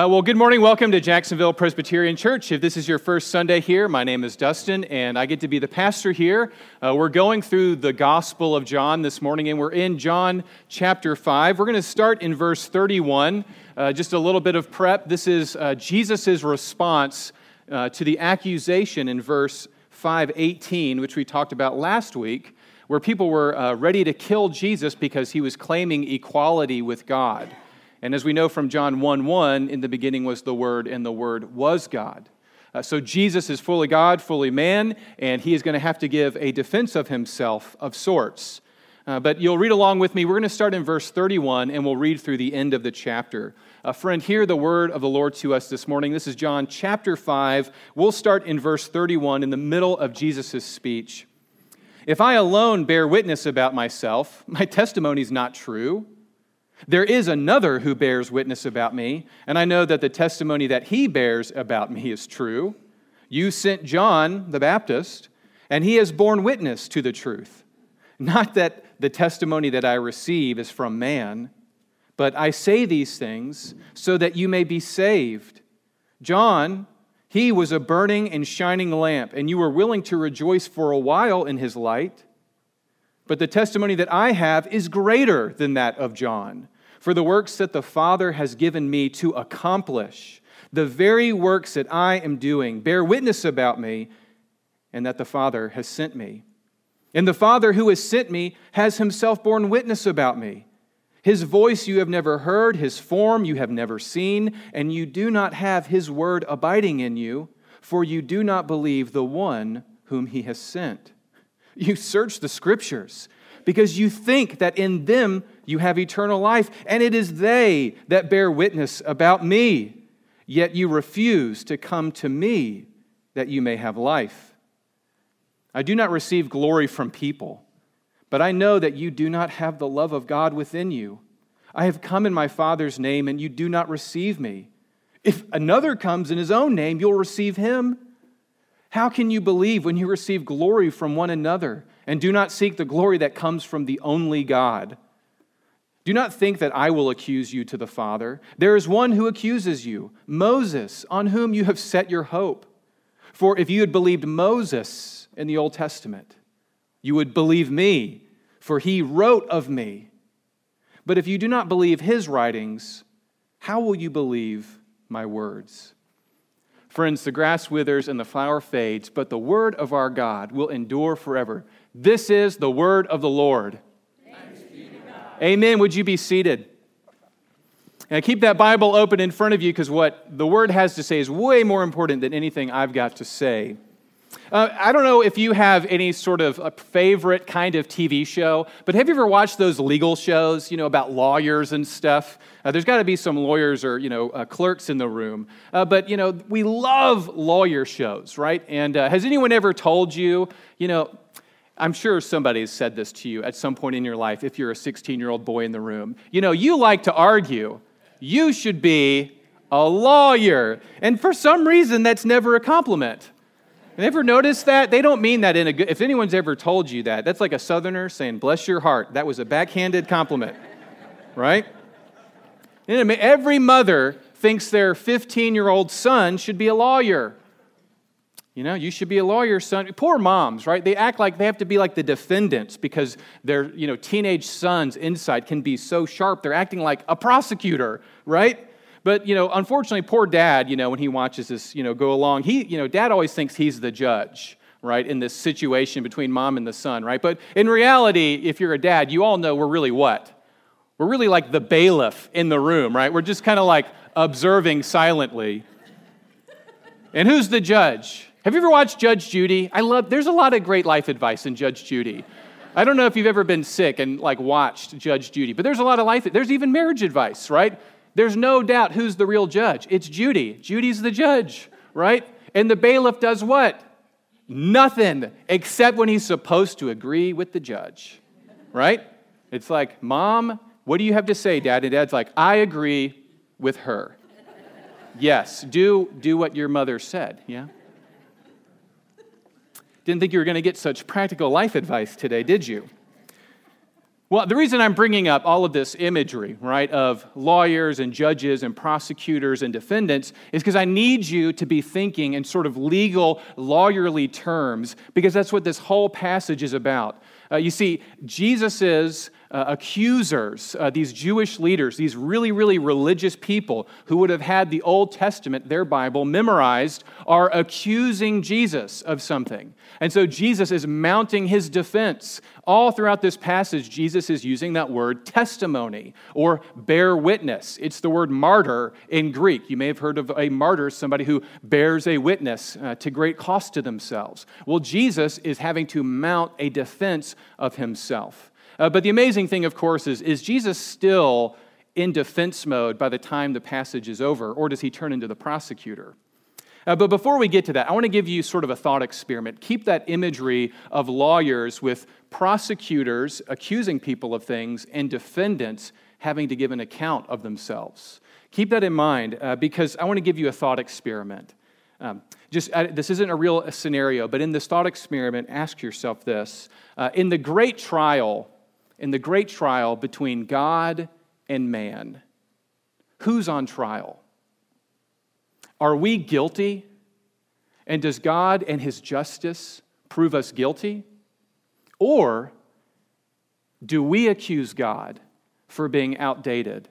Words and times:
Uh, 0.00 0.08
well, 0.08 0.22
good 0.22 0.36
morning. 0.36 0.62
Welcome 0.62 0.90
to 0.92 1.00
Jacksonville 1.00 1.52
Presbyterian 1.52 2.16
Church. 2.16 2.50
If 2.52 2.62
this 2.62 2.78
is 2.78 2.88
your 2.88 2.98
first 2.98 3.28
Sunday 3.28 3.60
here, 3.60 3.86
my 3.86 4.02
name 4.02 4.24
is 4.24 4.34
Dustin, 4.34 4.84
and 4.84 5.18
I 5.18 5.26
get 5.26 5.40
to 5.40 5.48
be 5.48 5.58
the 5.58 5.68
pastor 5.68 6.10
here. 6.10 6.52
Uh, 6.80 6.94
we're 6.96 7.10
going 7.10 7.42
through 7.42 7.76
the 7.76 7.92
Gospel 7.92 8.56
of 8.56 8.64
John 8.64 9.02
this 9.02 9.20
morning, 9.20 9.50
and 9.50 9.58
we're 9.58 9.72
in 9.72 9.98
John 9.98 10.42
chapter 10.68 11.14
5. 11.14 11.58
We're 11.58 11.66
going 11.66 11.74
to 11.74 11.82
start 11.82 12.22
in 12.22 12.34
verse 12.34 12.66
31. 12.66 13.44
Uh, 13.76 13.92
just 13.92 14.14
a 14.14 14.18
little 14.18 14.40
bit 14.40 14.54
of 14.54 14.70
prep. 14.70 15.06
This 15.06 15.26
is 15.26 15.54
uh, 15.54 15.74
Jesus' 15.74 16.42
response 16.42 17.34
uh, 17.70 17.90
to 17.90 18.02
the 18.02 18.18
accusation 18.20 19.06
in 19.06 19.20
verse 19.20 19.68
518, 19.90 21.02
which 21.02 21.14
we 21.14 21.26
talked 21.26 21.52
about 21.52 21.76
last 21.76 22.16
week, 22.16 22.56
where 22.86 23.00
people 23.00 23.28
were 23.28 23.54
uh, 23.54 23.74
ready 23.74 24.02
to 24.04 24.14
kill 24.14 24.48
Jesus 24.48 24.94
because 24.94 25.32
he 25.32 25.42
was 25.42 25.56
claiming 25.56 26.10
equality 26.10 26.80
with 26.80 27.04
God. 27.04 27.54
And 28.02 28.14
as 28.14 28.24
we 28.24 28.32
know 28.32 28.48
from 28.48 28.68
John 28.68 29.00
1 29.00 29.26
1, 29.26 29.68
in 29.68 29.80
the 29.80 29.88
beginning 29.88 30.24
was 30.24 30.42
the 30.42 30.54
Word, 30.54 30.86
and 30.86 31.04
the 31.04 31.12
Word 31.12 31.54
was 31.54 31.86
God. 31.86 32.28
Uh, 32.72 32.82
so 32.82 33.00
Jesus 33.00 33.50
is 33.50 33.60
fully 33.60 33.88
God, 33.88 34.22
fully 34.22 34.50
man, 34.50 34.94
and 35.18 35.42
he 35.42 35.54
is 35.54 35.62
going 35.62 35.74
to 35.74 35.80
have 35.80 35.98
to 35.98 36.08
give 36.08 36.36
a 36.36 36.52
defense 36.52 36.94
of 36.94 37.08
himself 37.08 37.76
of 37.80 37.96
sorts. 37.96 38.60
Uh, 39.06 39.18
but 39.18 39.40
you'll 39.40 39.58
read 39.58 39.72
along 39.72 39.98
with 39.98 40.14
me. 40.14 40.24
We're 40.24 40.34
going 40.34 40.42
to 40.44 40.48
start 40.48 40.72
in 40.72 40.84
verse 40.84 41.10
31, 41.10 41.70
and 41.70 41.84
we'll 41.84 41.96
read 41.96 42.20
through 42.20 42.36
the 42.36 42.54
end 42.54 42.74
of 42.74 42.82
the 42.82 42.92
chapter. 42.92 43.54
Uh, 43.84 43.92
friend, 43.92 44.22
hear 44.22 44.46
the 44.46 44.56
word 44.56 44.90
of 44.90 45.00
the 45.00 45.08
Lord 45.08 45.34
to 45.36 45.54
us 45.54 45.68
this 45.68 45.88
morning. 45.88 46.12
This 46.12 46.26
is 46.26 46.36
John 46.36 46.66
chapter 46.66 47.16
5. 47.16 47.72
We'll 47.94 48.12
start 48.12 48.46
in 48.46 48.60
verse 48.60 48.86
31 48.86 49.42
in 49.42 49.50
the 49.50 49.56
middle 49.56 49.98
of 49.98 50.12
Jesus' 50.12 50.64
speech. 50.64 51.26
If 52.06 52.20
I 52.20 52.34
alone 52.34 52.84
bear 52.84 53.08
witness 53.08 53.46
about 53.46 53.74
myself, 53.74 54.44
my 54.46 54.64
testimony 54.64 55.22
is 55.22 55.32
not 55.32 55.54
true. 55.54 56.06
There 56.88 57.04
is 57.04 57.28
another 57.28 57.80
who 57.80 57.94
bears 57.94 58.30
witness 58.30 58.64
about 58.64 58.94
me, 58.94 59.26
and 59.46 59.58
I 59.58 59.64
know 59.64 59.84
that 59.84 60.00
the 60.00 60.08
testimony 60.08 60.66
that 60.68 60.84
he 60.84 61.06
bears 61.06 61.52
about 61.54 61.92
me 61.92 62.10
is 62.10 62.26
true. 62.26 62.74
You 63.28 63.50
sent 63.50 63.84
John 63.84 64.50
the 64.50 64.60
Baptist, 64.60 65.28
and 65.68 65.84
he 65.84 65.96
has 65.96 66.10
borne 66.10 66.42
witness 66.42 66.88
to 66.88 67.02
the 67.02 67.12
truth. 67.12 67.64
Not 68.18 68.54
that 68.54 68.84
the 68.98 69.08
testimony 69.08 69.70
that 69.70 69.84
I 69.84 69.94
receive 69.94 70.58
is 70.58 70.70
from 70.70 70.98
man, 70.98 71.50
but 72.16 72.36
I 72.36 72.50
say 72.50 72.84
these 72.84 73.18
things 73.18 73.74
so 73.94 74.18
that 74.18 74.36
you 74.36 74.48
may 74.48 74.64
be 74.64 74.80
saved. 74.80 75.62
John, 76.20 76.86
he 77.28 77.52
was 77.52 77.72
a 77.72 77.80
burning 77.80 78.30
and 78.30 78.46
shining 78.46 78.90
lamp, 78.90 79.32
and 79.32 79.48
you 79.48 79.56
were 79.56 79.70
willing 79.70 80.02
to 80.04 80.16
rejoice 80.16 80.66
for 80.66 80.90
a 80.90 80.98
while 80.98 81.44
in 81.44 81.58
his 81.58 81.76
light. 81.76 82.24
But 83.26 83.38
the 83.38 83.46
testimony 83.46 83.94
that 83.94 84.12
I 84.12 84.32
have 84.32 84.66
is 84.66 84.88
greater 84.88 85.54
than 85.56 85.74
that 85.74 85.96
of 85.98 86.12
John. 86.12 86.68
For 87.00 87.14
the 87.14 87.22
works 87.22 87.56
that 87.56 87.72
the 87.72 87.82
Father 87.82 88.32
has 88.32 88.54
given 88.54 88.88
me 88.88 89.08
to 89.08 89.30
accomplish, 89.30 90.42
the 90.70 90.84
very 90.84 91.32
works 91.32 91.74
that 91.74 91.92
I 91.92 92.16
am 92.16 92.36
doing, 92.36 92.82
bear 92.82 93.02
witness 93.02 93.44
about 93.44 93.80
me, 93.80 94.10
and 94.92 95.06
that 95.06 95.16
the 95.16 95.24
Father 95.24 95.70
has 95.70 95.88
sent 95.88 96.14
me. 96.14 96.44
And 97.14 97.26
the 97.26 97.34
Father 97.34 97.72
who 97.72 97.88
has 97.88 98.02
sent 98.02 98.30
me 98.30 98.54
has 98.72 98.98
himself 98.98 99.42
borne 99.42 99.70
witness 99.70 100.04
about 100.04 100.38
me. 100.38 100.66
His 101.22 101.42
voice 101.42 101.88
you 101.88 101.98
have 101.98 102.08
never 102.08 102.38
heard, 102.38 102.76
his 102.76 102.98
form 102.98 103.46
you 103.46 103.56
have 103.56 103.70
never 103.70 103.98
seen, 103.98 104.54
and 104.74 104.92
you 104.92 105.06
do 105.06 105.30
not 105.30 105.54
have 105.54 105.86
his 105.86 106.10
word 106.10 106.44
abiding 106.48 107.00
in 107.00 107.16
you, 107.16 107.48
for 107.80 108.04
you 108.04 108.20
do 108.20 108.44
not 108.44 108.66
believe 108.66 109.12
the 109.12 109.24
one 109.24 109.84
whom 110.04 110.26
he 110.26 110.42
has 110.42 110.58
sent. 110.58 111.12
You 111.74 111.96
search 111.96 112.40
the 112.40 112.48
scriptures 112.48 113.28
because 113.64 113.98
you 113.98 114.10
think 114.10 114.58
that 114.58 114.76
in 114.78 115.06
them 115.06 115.44
you 115.70 115.78
have 115.78 115.98
eternal 115.98 116.40
life, 116.40 116.70
and 116.86 117.02
it 117.02 117.14
is 117.14 117.38
they 117.38 117.94
that 118.08 118.28
bear 118.28 118.50
witness 118.50 119.00
about 119.06 119.44
me. 119.44 120.08
Yet 120.46 120.74
you 120.74 120.88
refuse 120.88 121.62
to 121.64 121.76
come 121.76 122.10
to 122.12 122.28
me 122.28 122.86
that 123.34 123.48
you 123.48 123.62
may 123.62 123.76
have 123.76 123.96
life. 123.96 124.54
I 125.72 125.82
do 125.82 125.94
not 125.94 126.10
receive 126.10 126.48
glory 126.48 126.88
from 126.88 127.10
people, 127.10 127.62
but 128.28 128.42
I 128.42 128.50
know 128.50 128.78
that 128.78 128.96
you 128.96 129.10
do 129.10 129.30
not 129.30 129.50
have 129.50 129.78
the 129.78 129.88
love 129.88 130.12
of 130.12 130.26
God 130.26 130.52
within 130.52 130.90
you. 130.90 131.20
I 131.72 131.84
have 131.84 132.00
come 132.00 132.26
in 132.26 132.34
my 132.34 132.48
Father's 132.48 132.98
name, 132.98 133.28
and 133.28 133.40
you 133.40 133.48
do 133.48 133.68
not 133.68 133.88
receive 133.88 134.40
me. 134.40 134.70
If 135.22 135.44
another 135.52 135.94
comes 135.94 136.30
in 136.30 136.38
his 136.38 136.50
own 136.50 136.74
name, 136.74 136.98
you'll 136.98 137.14
receive 137.14 137.56
him. 137.56 137.98
How 138.88 139.08
can 139.08 139.30
you 139.30 139.40
believe 139.40 139.84
when 139.84 139.96
you 139.96 140.08
receive 140.08 140.44
glory 140.44 140.90
from 140.90 141.14
one 141.14 141.30
another 141.30 141.84
and 142.06 142.20
do 142.20 142.32
not 142.32 142.50
seek 142.50 142.76
the 142.76 142.84
glory 142.84 143.18
that 143.18 143.36
comes 143.36 143.62
from 143.62 143.84
the 143.84 144.00
only 144.00 144.42
God? 144.42 144.96
Do 146.04 146.14
not 146.14 146.32
think 146.32 146.58
that 146.58 146.74
I 146.74 146.90
will 146.90 147.10
accuse 147.10 147.52
you 147.52 147.64
to 147.64 147.76
the 147.76 147.86
Father. 147.86 148.40
There 148.56 148.74
is 148.76 148.88
one 148.88 149.12
who 149.12 149.26
accuses 149.26 149.86
you, 149.86 150.12
Moses, 150.26 151.04
on 151.10 151.28
whom 151.28 151.52
you 151.52 151.64
have 151.64 151.78
set 151.78 152.10
your 152.10 152.24
hope. 152.24 152.66
For 153.32 153.58
if 153.58 153.68
you 153.70 153.80
had 153.80 153.92
believed 153.92 154.26
Moses 154.26 155.28
in 155.36 155.46
the 155.46 155.56
Old 155.56 155.74
Testament, 155.74 156.36
you 157.02 157.14
would 157.14 157.34
believe 157.34 157.70
me, 157.70 158.24
for 158.60 158.78
he 158.78 159.02
wrote 159.02 159.48
of 159.48 159.68
me. 159.68 160.10
But 161.06 161.18
if 161.18 161.26
you 161.26 161.38
do 161.38 161.48
not 161.48 161.68
believe 161.68 162.00
his 162.00 162.28
writings, 162.28 163.04
how 163.58 163.80
will 163.80 163.94
you 163.94 164.10
believe 164.10 164.80
my 165.08 165.26
words? 165.26 165.94
Friends, 166.88 167.22
the 167.24 167.32
grass 167.32 167.70
withers 167.70 168.08
and 168.08 168.18
the 168.18 168.24
flower 168.24 168.60
fades, 168.60 169.08
but 169.10 169.30
the 169.30 169.38
word 169.38 169.74
of 169.76 169.92
our 169.92 170.10
God 170.10 170.50
will 170.50 170.68
endure 170.68 171.14
forever. 171.14 171.64
This 171.94 172.30
is 172.30 172.56
the 172.56 172.70
word 172.70 173.06
of 173.06 173.20
the 173.20 173.28
Lord. 173.28 173.78
Amen. 175.42 175.78
Would 175.78 175.94
you 175.94 176.04
be 176.04 176.16
seated? 176.16 176.68
And 178.10 178.24
keep 178.24 178.40
that 178.40 178.58
Bible 178.58 178.94
open 178.96 179.20
in 179.20 179.30
front 179.30 179.54
of 179.54 179.62
you 179.62 179.72
because 179.72 179.88
what 179.88 180.26
the 180.28 180.46
word 180.46 180.70
has 180.70 180.96
to 180.96 181.02
say 181.02 181.20
is 181.20 181.30
way 181.30 181.62
more 181.62 181.82
important 181.82 182.20
than 182.20 182.34
anything 182.34 182.70
I've 182.70 182.92
got 182.92 183.16
to 183.16 183.24
say. 183.24 183.76
Uh, 184.52 184.68
I 184.78 184.92
don't 184.92 185.04
know 185.04 185.22
if 185.22 185.38
you 185.38 185.52
have 185.52 185.86
any 185.86 186.12
sort 186.12 186.40
of 186.40 186.58
a 186.58 186.72
favorite 186.72 187.46
kind 187.46 187.76
of 187.76 187.86
TV 187.88 188.26
show, 188.26 188.66
but 188.84 188.94
have 188.96 189.08
you 189.08 189.14
ever 189.14 189.26
watched 189.26 189.58
those 189.58 189.78
legal 189.78 190.16
shows, 190.16 190.70
you 190.70 190.76
know, 190.76 190.86
about 190.86 191.12
lawyers 191.12 191.72
and 191.72 191.86
stuff? 191.86 192.38
Uh, 192.64 192.70
there's 192.70 192.84
got 192.84 192.98
to 192.98 193.04
be 193.04 193.16
some 193.16 193.36
lawyers 193.36 193.84
or, 193.84 193.98
you 193.98 194.08
know, 194.08 194.30
uh, 194.30 194.44
clerks 194.44 194.90
in 194.90 194.98
the 194.98 195.08
room. 195.08 195.46
Uh, 195.72 195.84
but, 195.84 196.08
you 196.08 196.16
know, 196.16 196.32
we 196.48 196.64
love 196.64 197.28
lawyer 197.28 197.84
shows, 197.84 198.38
right? 198.38 198.62
And 198.68 198.96
uh, 198.96 199.08
has 199.08 199.24
anyone 199.24 199.52
ever 199.52 199.72
told 199.72 200.14
you, 200.14 200.48
you 200.78 200.88
know, 200.88 201.16
I'm 201.80 201.94
sure 201.94 202.20
somebody 202.20 202.60
has 202.60 202.70
said 202.70 202.94
this 202.94 203.10
to 203.12 203.28
you 203.28 203.42
at 203.42 203.56
some 203.56 203.74
point 203.74 203.96
in 203.96 204.04
your 204.04 204.16
life 204.16 204.44
if 204.44 204.58
you're 204.58 204.70
a 204.70 204.76
16 204.76 205.18
year 205.18 205.30
old 205.30 205.44
boy 205.44 205.64
in 205.64 205.72
the 205.72 205.80
room. 205.80 206.14
You 206.30 206.42
know, 206.42 206.52
you 206.52 206.76
like 206.76 207.04
to 207.04 207.12
argue. 207.12 207.80
You 208.20 208.52
should 208.52 208.82
be 208.82 209.40
a 209.72 209.82
lawyer. 209.82 210.80
And 211.00 211.18
for 211.18 211.32
some 211.32 211.66
reason, 211.66 212.02
that's 212.02 212.24
never 212.24 212.54
a 212.54 212.60
compliment. 212.60 213.30
You 213.96 214.04
Ever 214.04 214.22
noticed 214.22 214.66
that? 214.66 214.90
They 214.90 215.02
don't 215.02 215.20
mean 215.22 215.40
that 215.40 215.56
in 215.56 215.66
a 215.66 215.72
good, 215.72 215.90
if 215.90 216.00
anyone's 216.00 216.34
ever 216.34 216.54
told 216.54 216.90
you 216.90 217.02
that, 217.04 217.24
that's 217.24 217.40
like 217.40 217.52
a 217.52 217.58
southerner 217.58 218.08
saying, 218.08 218.38
bless 218.38 218.68
your 218.68 218.80
heart. 218.80 219.14
That 219.14 219.26
was 219.26 219.38
a 219.38 219.44
backhanded 219.44 220.06
compliment, 220.06 220.56
right? 221.34 221.66
Every 222.88 223.58
mother 223.58 224.16
thinks 224.34 224.70
their 224.70 224.94
15 224.94 225.54
year 225.54 225.68
old 225.68 225.90
son 225.90 226.36
should 226.36 226.58
be 226.58 226.66
a 226.66 226.74
lawyer. 226.74 227.34
You 228.54 228.64
know, 228.64 228.74
you 228.74 228.90
should 228.90 229.08
be 229.08 229.18
a 229.18 229.24
lawyer, 229.24 229.60
son. 229.60 229.92
Poor 229.94 230.18
moms, 230.18 230.66
right? 230.66 230.84
They 230.84 230.96
act 230.96 231.20
like 231.20 231.38
they 231.38 231.46
have 231.46 231.58
to 231.58 231.64
be 231.64 231.78
like 231.78 231.94
the 231.94 232.02
defendants 232.02 232.76
because 232.76 233.16
their, 233.44 233.72
you 233.74 233.86
know, 233.86 233.94
teenage 233.94 234.44
son's 234.44 234.96
insight 234.96 235.46
can 235.46 235.62
be 235.62 235.76
so 235.76 236.04
sharp. 236.04 236.42
They're 236.42 236.52
acting 236.52 236.80
like 236.80 237.02
a 237.08 237.14
prosecutor, 237.14 238.00
right? 238.26 238.66
But, 239.04 239.26
you 239.26 239.34
know, 239.34 239.48
unfortunately, 239.50 240.02
poor 240.02 240.26
dad, 240.26 240.68
you 240.68 240.76
know, 240.76 240.90
when 240.90 240.98
he 240.98 241.08
watches 241.08 241.48
this, 241.48 241.74
you 241.74 241.84
know, 241.84 241.94
go 241.94 242.12
along, 242.12 242.42
he, 242.42 242.64
you 242.64 242.76
know, 242.76 242.88
dad 242.88 243.12
always 243.12 243.32
thinks 243.32 243.54
he's 243.54 243.80
the 243.80 243.92
judge, 243.92 244.58
right, 244.82 245.06
in 245.06 245.20
this 245.20 245.32
situation 245.32 246.02
between 246.02 246.32
mom 246.32 246.56
and 246.56 246.66
the 246.66 246.72
son, 246.72 247.04
right? 247.04 247.22
But 247.22 247.38
in 247.54 247.68
reality, 247.68 248.42
if 248.44 248.60
you're 248.60 248.74
a 248.74 248.78
dad, 248.78 249.12
you 249.12 249.24
all 249.24 249.38
know 249.38 249.54
we're 249.54 249.68
really 249.68 249.92
what? 249.92 250.30
We're 250.98 251.08
really 251.08 251.28
like 251.28 251.52
the 251.52 251.60
bailiff 251.60 252.28
in 252.34 252.48
the 252.50 252.60
room, 252.60 252.94
right? 252.94 253.12
We're 253.12 253.22
just 253.22 253.44
kind 253.44 253.58
of 253.60 253.64
like 253.64 253.86
observing 254.16 254.82
silently. 254.82 255.64
And 257.14 257.26
who's 257.26 257.48
the 257.48 257.60
judge? 257.60 258.29
Have 258.42 258.54
you 258.54 258.60
ever 258.60 258.70
watched 258.70 258.98
Judge 258.98 259.28
Judy? 259.28 259.68
I 259.70 259.82
love, 259.82 260.08
there's 260.08 260.26
a 260.26 260.32
lot 260.32 260.54
of 260.54 260.64
great 260.64 260.86
life 260.86 261.08
advice 261.08 261.44
in 261.44 261.56
Judge 261.56 261.84
Judy. 261.84 262.24
I 262.74 262.84
don't 262.84 262.96
know 262.96 263.04
if 263.04 263.14
you've 263.14 263.26
ever 263.26 263.44
been 263.44 263.64
sick 263.64 263.98
and 263.98 264.18
like 264.18 264.40
watched 264.40 264.96
Judge 264.96 265.30
Judy, 265.30 265.52
but 265.52 265.62
there's 265.62 265.78
a 265.78 265.84
lot 265.84 265.98
of 265.98 266.06
life, 266.06 266.24
there's 266.24 266.50
even 266.50 266.72
marriage 266.72 267.02
advice, 267.02 267.50
right? 267.50 267.78
There's 268.14 268.36
no 268.36 268.62
doubt 268.62 268.92
who's 268.92 269.16
the 269.16 269.26
real 269.26 269.46
judge. 269.46 269.86
It's 269.90 270.08
Judy. 270.08 270.54
Judy's 270.54 271.02
the 271.02 271.10
judge, 271.10 271.68
right? 271.92 272.26
And 272.54 272.70
the 272.70 272.76
bailiff 272.76 273.20
does 273.20 273.44
what? 273.44 273.82
Nothing 274.48 275.32
except 275.46 275.98
when 275.98 276.08
he's 276.08 276.24
supposed 276.24 276.78
to 276.78 276.88
agree 276.88 277.34
with 277.34 277.52
the 277.52 277.60
judge, 277.60 278.22
right? 278.72 279.02
It's 279.52 279.68
like, 279.68 280.02
Mom, 280.02 280.58
what 280.84 280.96
do 280.96 281.04
you 281.04 281.12
have 281.12 281.26
to 281.26 281.34
say, 281.34 281.60
Dad? 281.60 281.84
And 281.84 281.92
Dad's 281.92 282.12
like, 282.12 282.30
I 282.38 282.56
agree 282.56 283.22
with 283.58 283.76
her. 283.78 284.16
yes, 285.18 285.62
do, 285.62 286.10
do 286.18 286.38
what 286.38 286.56
your 286.56 286.68
mother 286.68 286.98
said, 286.98 287.42
yeah? 287.46 287.66
Didn't 290.04 290.20
think 290.20 290.32
you 290.32 290.38
were 290.38 290.44
going 290.44 290.54
to 290.54 290.62
get 290.62 290.76
such 290.76 291.06
practical 291.06 291.50
life 291.50 291.74
advice 291.74 292.16
today, 292.16 292.42
did 292.42 292.66
you? 292.66 292.88
Well, 294.30 294.46
the 294.46 294.54
reason 294.54 294.80
I'm 294.80 294.94
bringing 294.94 295.26
up 295.26 295.44
all 295.44 295.64
of 295.64 295.72
this 295.72 295.96
imagery, 295.98 296.56
right, 296.60 296.88
of 296.92 297.26
lawyers 297.34 297.98
and 297.98 298.12
judges 298.12 298.62
and 298.62 298.76
prosecutors 298.76 299.62
and 299.62 299.72
defendants 299.72 300.32
is 300.52 300.62
because 300.62 300.76
I 300.76 300.84
need 300.84 301.26
you 301.26 301.52
to 301.54 301.66
be 301.66 301.82
thinking 301.82 302.34
in 302.34 302.44
sort 302.44 302.66
of 302.66 302.76
legal, 302.76 303.42
lawyerly 303.56 304.32
terms, 304.32 304.94
because 305.14 305.34
that's 305.34 305.52
what 305.52 305.64
this 305.64 305.78
whole 305.78 306.08
passage 306.08 306.62
is 306.62 306.74
about. 306.74 307.20
Uh, 307.50 307.56
you 307.56 307.72
see, 307.72 308.02
Jesus 308.24 308.80
is 308.82 309.32
uh, 309.50 309.64
accusers, 309.66 310.76
uh, 310.78 310.90
these 310.90 311.12
Jewish 311.12 311.58
leaders, 311.58 311.96
these 311.96 312.16
really, 312.16 312.52
really 312.52 312.78
religious 312.78 313.34
people 313.34 313.88
who 314.04 314.16
would 314.18 314.30
have 314.30 314.40
had 314.40 314.70
the 314.70 314.82
Old 314.82 315.12
Testament, 315.12 315.68
their 315.68 315.84
Bible, 315.84 316.24
memorized, 316.24 317.04
are 317.26 317.50
accusing 317.52 318.42
Jesus 318.42 319.02
of 319.02 319.20
something. 319.20 319.74
And 320.00 320.12
so 320.12 320.26
Jesus 320.26 320.70
is 320.70 320.86
mounting 320.86 321.48
his 321.48 321.68
defense. 321.68 322.40
All 322.64 322.92
throughout 322.92 323.22
this 323.22 323.36
passage, 323.36 323.90
Jesus 323.90 324.30
is 324.30 324.44
using 324.44 324.74
that 324.74 324.90
word 324.90 325.26
testimony 325.26 326.14
or 326.34 326.60
bear 326.76 327.16
witness. 327.16 327.76
It's 327.82 328.00
the 328.00 328.10
word 328.10 328.30
martyr 328.30 328.92
in 329.08 329.32
Greek. 329.32 329.68
You 329.68 329.76
may 329.76 329.88
have 329.88 329.98
heard 329.98 330.18
of 330.18 330.30
a 330.36 330.48
martyr, 330.48 330.90
somebody 330.90 331.24
who 331.24 331.42
bears 331.64 332.06
a 332.06 332.18
witness 332.18 332.76
uh, 332.76 332.94
to 332.96 333.10
great 333.10 333.36
cost 333.36 333.74
to 333.74 333.82
themselves. 333.82 334.46
Well, 334.64 334.78
Jesus 334.78 335.38
is 335.38 335.58
having 335.58 335.88
to 335.88 336.04
mount 336.04 336.52
a 336.60 336.68
defense 336.68 337.34
of 337.58 337.76
himself. 337.76 338.49
Uh, 338.80 338.88
but 338.88 339.02
the 339.02 339.10
amazing 339.10 339.46
thing, 339.46 339.66
of 339.66 339.74
course, 339.74 340.06
is 340.06 340.22
is 340.22 340.40
Jesus 340.40 340.78
still 340.78 341.54
in 341.94 342.12
defense 342.12 342.64
mode 342.64 342.96
by 342.98 343.10
the 343.10 343.18
time 343.18 343.52
the 343.52 343.60
passage 343.60 344.08
is 344.08 344.22
over, 344.22 344.52
or 344.52 344.70
does 344.70 344.80
he 344.80 344.90
turn 344.90 345.12
into 345.12 345.28
the 345.28 345.36
prosecutor? 345.36 346.14
Uh, 346.86 346.96
but 346.96 347.08
before 347.08 347.36
we 347.36 347.46
get 347.46 347.66
to 347.66 347.74
that, 347.74 347.90
I 347.90 347.92
want 347.92 348.04
to 348.04 348.08
give 348.08 348.26
you 348.26 348.42
sort 348.42 348.64
of 348.64 348.70
a 348.70 348.76
thought 348.76 349.02
experiment. 349.02 349.60
Keep 349.60 349.84
that 349.84 350.04
imagery 350.06 350.72
of 350.90 351.10
lawyers 351.10 351.82
with 351.82 352.06
prosecutors 352.30 353.42
accusing 353.48 354.00
people 354.00 354.34
of 354.34 354.44
things 354.44 354.86
and 354.92 355.10
defendants 355.10 355.92
having 356.18 356.48
to 356.48 356.56
give 356.56 356.72
an 356.72 356.80
account 356.80 357.28
of 357.28 357.42
themselves. 357.42 358.22
Keep 358.50 358.70
that 358.70 358.82
in 358.82 358.94
mind 358.94 359.36
uh, 359.42 359.56
because 359.56 359.94
I 359.98 360.04
want 360.04 360.16
to 360.16 360.22
give 360.22 360.38
you 360.38 360.48
a 360.48 360.52
thought 360.52 360.78
experiment. 360.78 361.54
Um, 362.00 362.22
just 362.50 362.72
uh, 362.72 362.86
this 362.90 363.10
isn't 363.10 363.28
a 363.28 363.36
real 363.36 363.70
scenario, 363.70 364.26
but 364.26 364.40
in 364.40 364.52
this 364.52 364.66
thought 364.66 364.86
experiment, 364.86 365.48
ask 365.50 365.82
yourself 365.82 366.24
this: 366.24 366.70
uh, 366.96 367.10
in 367.12 367.28
the 367.28 367.36
great 367.36 367.76
trial 367.76 368.48
in 369.00 369.10
the 369.10 369.18
great 369.18 369.48
trial 369.48 369.96
between 369.96 370.44
God 370.44 371.08
and 371.48 371.72
man. 371.72 372.22
Who's 373.20 373.48
on 373.48 373.66
trial? 373.66 374.20
Are 375.80 375.96
we 375.96 376.18
guilty? 376.18 376.86
And 377.86 378.02
does 378.02 378.18
God 378.18 378.62
and 378.62 378.80
his 378.80 379.00
justice 379.00 379.80
prove 380.10 380.34
us 380.34 380.52
guilty? 380.52 381.04
Or 381.98 382.52
do 383.84 384.02
we 384.02 384.28
accuse 384.28 384.74
God 384.74 385.18
for 385.66 385.88
being 385.88 386.18
outdated 386.18 386.88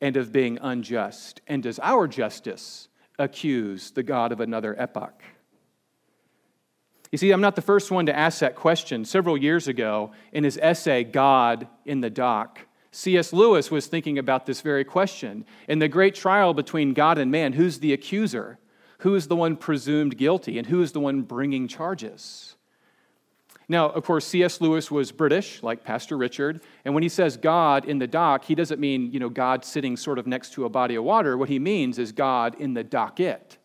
and 0.00 0.16
of 0.18 0.30
being 0.30 0.58
unjust? 0.60 1.40
And 1.46 1.62
does 1.62 1.78
our 1.78 2.06
justice 2.06 2.88
accuse 3.18 3.92
the 3.92 4.02
God 4.02 4.30
of 4.30 4.40
another 4.40 4.78
epoch? 4.78 5.22
You 7.12 7.18
see, 7.18 7.30
I'm 7.30 7.42
not 7.42 7.56
the 7.56 7.62
first 7.62 7.90
one 7.90 8.06
to 8.06 8.16
ask 8.16 8.40
that 8.40 8.56
question. 8.56 9.04
Several 9.04 9.36
years 9.36 9.68
ago, 9.68 10.12
in 10.32 10.44
his 10.44 10.58
essay, 10.60 11.04
God 11.04 11.68
in 11.84 12.00
the 12.00 12.08
Dock, 12.08 12.60
C.S. 12.90 13.34
Lewis 13.34 13.70
was 13.70 13.86
thinking 13.86 14.18
about 14.18 14.46
this 14.46 14.62
very 14.62 14.84
question. 14.84 15.44
In 15.68 15.78
the 15.78 15.88
great 15.88 16.14
trial 16.14 16.54
between 16.54 16.94
God 16.94 17.18
and 17.18 17.30
man, 17.30 17.52
who's 17.52 17.78
the 17.78 17.92
accuser? 17.92 18.58
Who 18.98 19.14
is 19.14 19.28
the 19.28 19.36
one 19.36 19.56
presumed 19.56 20.16
guilty? 20.16 20.58
And 20.58 20.66
who 20.66 20.80
is 20.80 20.92
the 20.92 21.00
one 21.00 21.22
bringing 21.22 21.68
charges? 21.68 22.56
Now, 23.68 23.90
of 23.90 24.04
course, 24.04 24.26
C.S. 24.26 24.60
Lewis 24.60 24.90
was 24.90 25.12
British, 25.12 25.62
like 25.62 25.84
Pastor 25.84 26.16
Richard, 26.16 26.62
and 26.84 26.94
when 26.94 27.02
he 27.02 27.08
says 27.08 27.36
God 27.36 27.84
in 27.84 27.98
the 27.98 28.06
dock, 28.06 28.44
he 28.44 28.54
doesn't 28.54 28.80
mean, 28.80 29.12
you 29.12 29.20
know, 29.20 29.28
God 29.28 29.64
sitting 29.64 29.96
sort 29.96 30.18
of 30.18 30.26
next 30.26 30.54
to 30.54 30.64
a 30.64 30.68
body 30.68 30.94
of 30.94 31.04
water. 31.04 31.38
What 31.38 31.48
he 31.48 31.58
means 31.58 31.98
is 31.98 32.12
God 32.12 32.56
in 32.58 32.74
the 32.74 32.84
docket, 32.84 33.58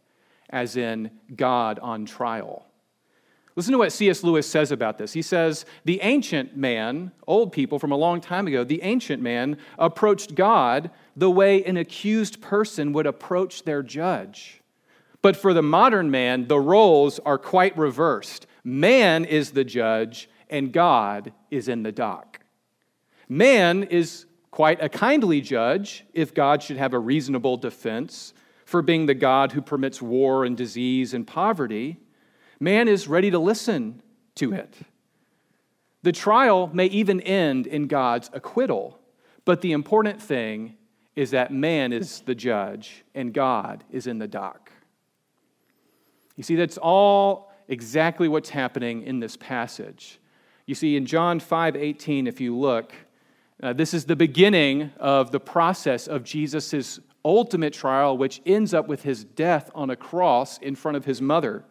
as 0.49 0.77
in 0.77 1.11
God 1.35 1.79
on 1.79 2.05
trial. 2.05 2.66
Listen 3.57 3.71
to 3.71 3.79
what 3.79 3.91
C.S. 3.91 4.23
Lewis 4.23 4.47
says 4.47 4.71
about 4.71 4.99
this. 4.99 5.13
He 5.13 5.23
says, 5.23 5.65
The 5.83 5.99
ancient 6.01 6.55
man, 6.55 7.11
old 7.25 7.51
people 7.51 7.79
from 7.79 7.91
a 7.91 7.97
long 7.97 8.21
time 8.21 8.45
ago, 8.45 8.63
the 8.63 8.83
ancient 8.83 9.19
man 9.19 9.57
approached 9.79 10.35
God 10.35 10.91
the 11.15 11.31
way 11.31 11.63
an 11.63 11.75
accused 11.75 12.39
person 12.39 12.93
would 12.93 13.07
approach 13.07 13.63
their 13.63 13.81
judge. 13.81 14.61
But 15.23 15.35
for 15.35 15.55
the 15.55 15.63
modern 15.63 16.11
man, 16.11 16.47
the 16.47 16.59
roles 16.59 17.17
are 17.25 17.39
quite 17.39 17.75
reversed. 17.75 18.45
Man 18.63 19.25
is 19.25 19.49
the 19.49 19.63
judge, 19.63 20.29
and 20.51 20.71
God 20.71 21.33
is 21.49 21.67
in 21.67 21.81
the 21.81 21.91
dock. 21.91 22.41
Man 23.27 23.81
is 23.81 24.27
quite 24.51 24.83
a 24.83 24.87
kindly 24.87 25.41
judge 25.41 26.05
if 26.13 26.31
God 26.31 26.61
should 26.61 26.77
have 26.77 26.93
a 26.93 26.99
reasonable 26.99 27.57
defense 27.57 28.35
for 28.65 28.83
being 28.83 29.07
the 29.07 29.15
God 29.15 29.53
who 29.53 29.63
permits 29.63 29.99
war 29.99 30.45
and 30.45 30.55
disease 30.55 31.15
and 31.15 31.25
poverty. 31.25 31.97
Man 32.59 32.87
is 32.87 33.07
ready 33.07 33.31
to 33.31 33.39
listen 33.39 34.01
to 34.35 34.53
it. 34.53 34.75
The 36.03 36.11
trial 36.11 36.69
may 36.73 36.85
even 36.87 37.21
end 37.21 37.67
in 37.67 37.87
God's 37.87 38.29
acquittal, 38.33 38.99
but 39.45 39.61
the 39.61 39.71
important 39.71 40.21
thing 40.21 40.77
is 41.15 41.31
that 41.31 41.51
man 41.51 41.91
is 41.91 42.21
the 42.21 42.35
judge 42.35 43.03
and 43.15 43.33
God 43.33 43.83
is 43.91 44.07
in 44.07 44.19
the 44.19 44.27
dock. 44.27 44.71
You 46.35 46.43
see, 46.43 46.55
that's 46.55 46.77
all 46.77 47.51
exactly 47.67 48.27
what's 48.27 48.49
happening 48.49 49.03
in 49.03 49.19
this 49.19 49.35
passage. 49.35 50.19
You 50.67 50.75
see, 50.75 50.95
in 50.95 51.05
John 51.05 51.39
5 51.39 51.75
18, 51.75 52.27
if 52.27 52.39
you 52.39 52.55
look, 52.55 52.93
uh, 53.61 53.73
this 53.73 53.93
is 53.93 54.05
the 54.05 54.15
beginning 54.15 54.91
of 54.99 55.31
the 55.31 55.39
process 55.39 56.07
of 56.07 56.23
Jesus' 56.23 56.99
ultimate 57.25 57.73
trial, 57.73 58.17
which 58.17 58.41
ends 58.45 58.73
up 58.73 58.87
with 58.87 59.03
his 59.03 59.23
death 59.23 59.71
on 59.73 59.89
a 59.89 59.95
cross 59.95 60.59
in 60.59 60.75
front 60.75 60.95
of 60.95 61.05
his 61.05 61.21
mother. 61.21 61.65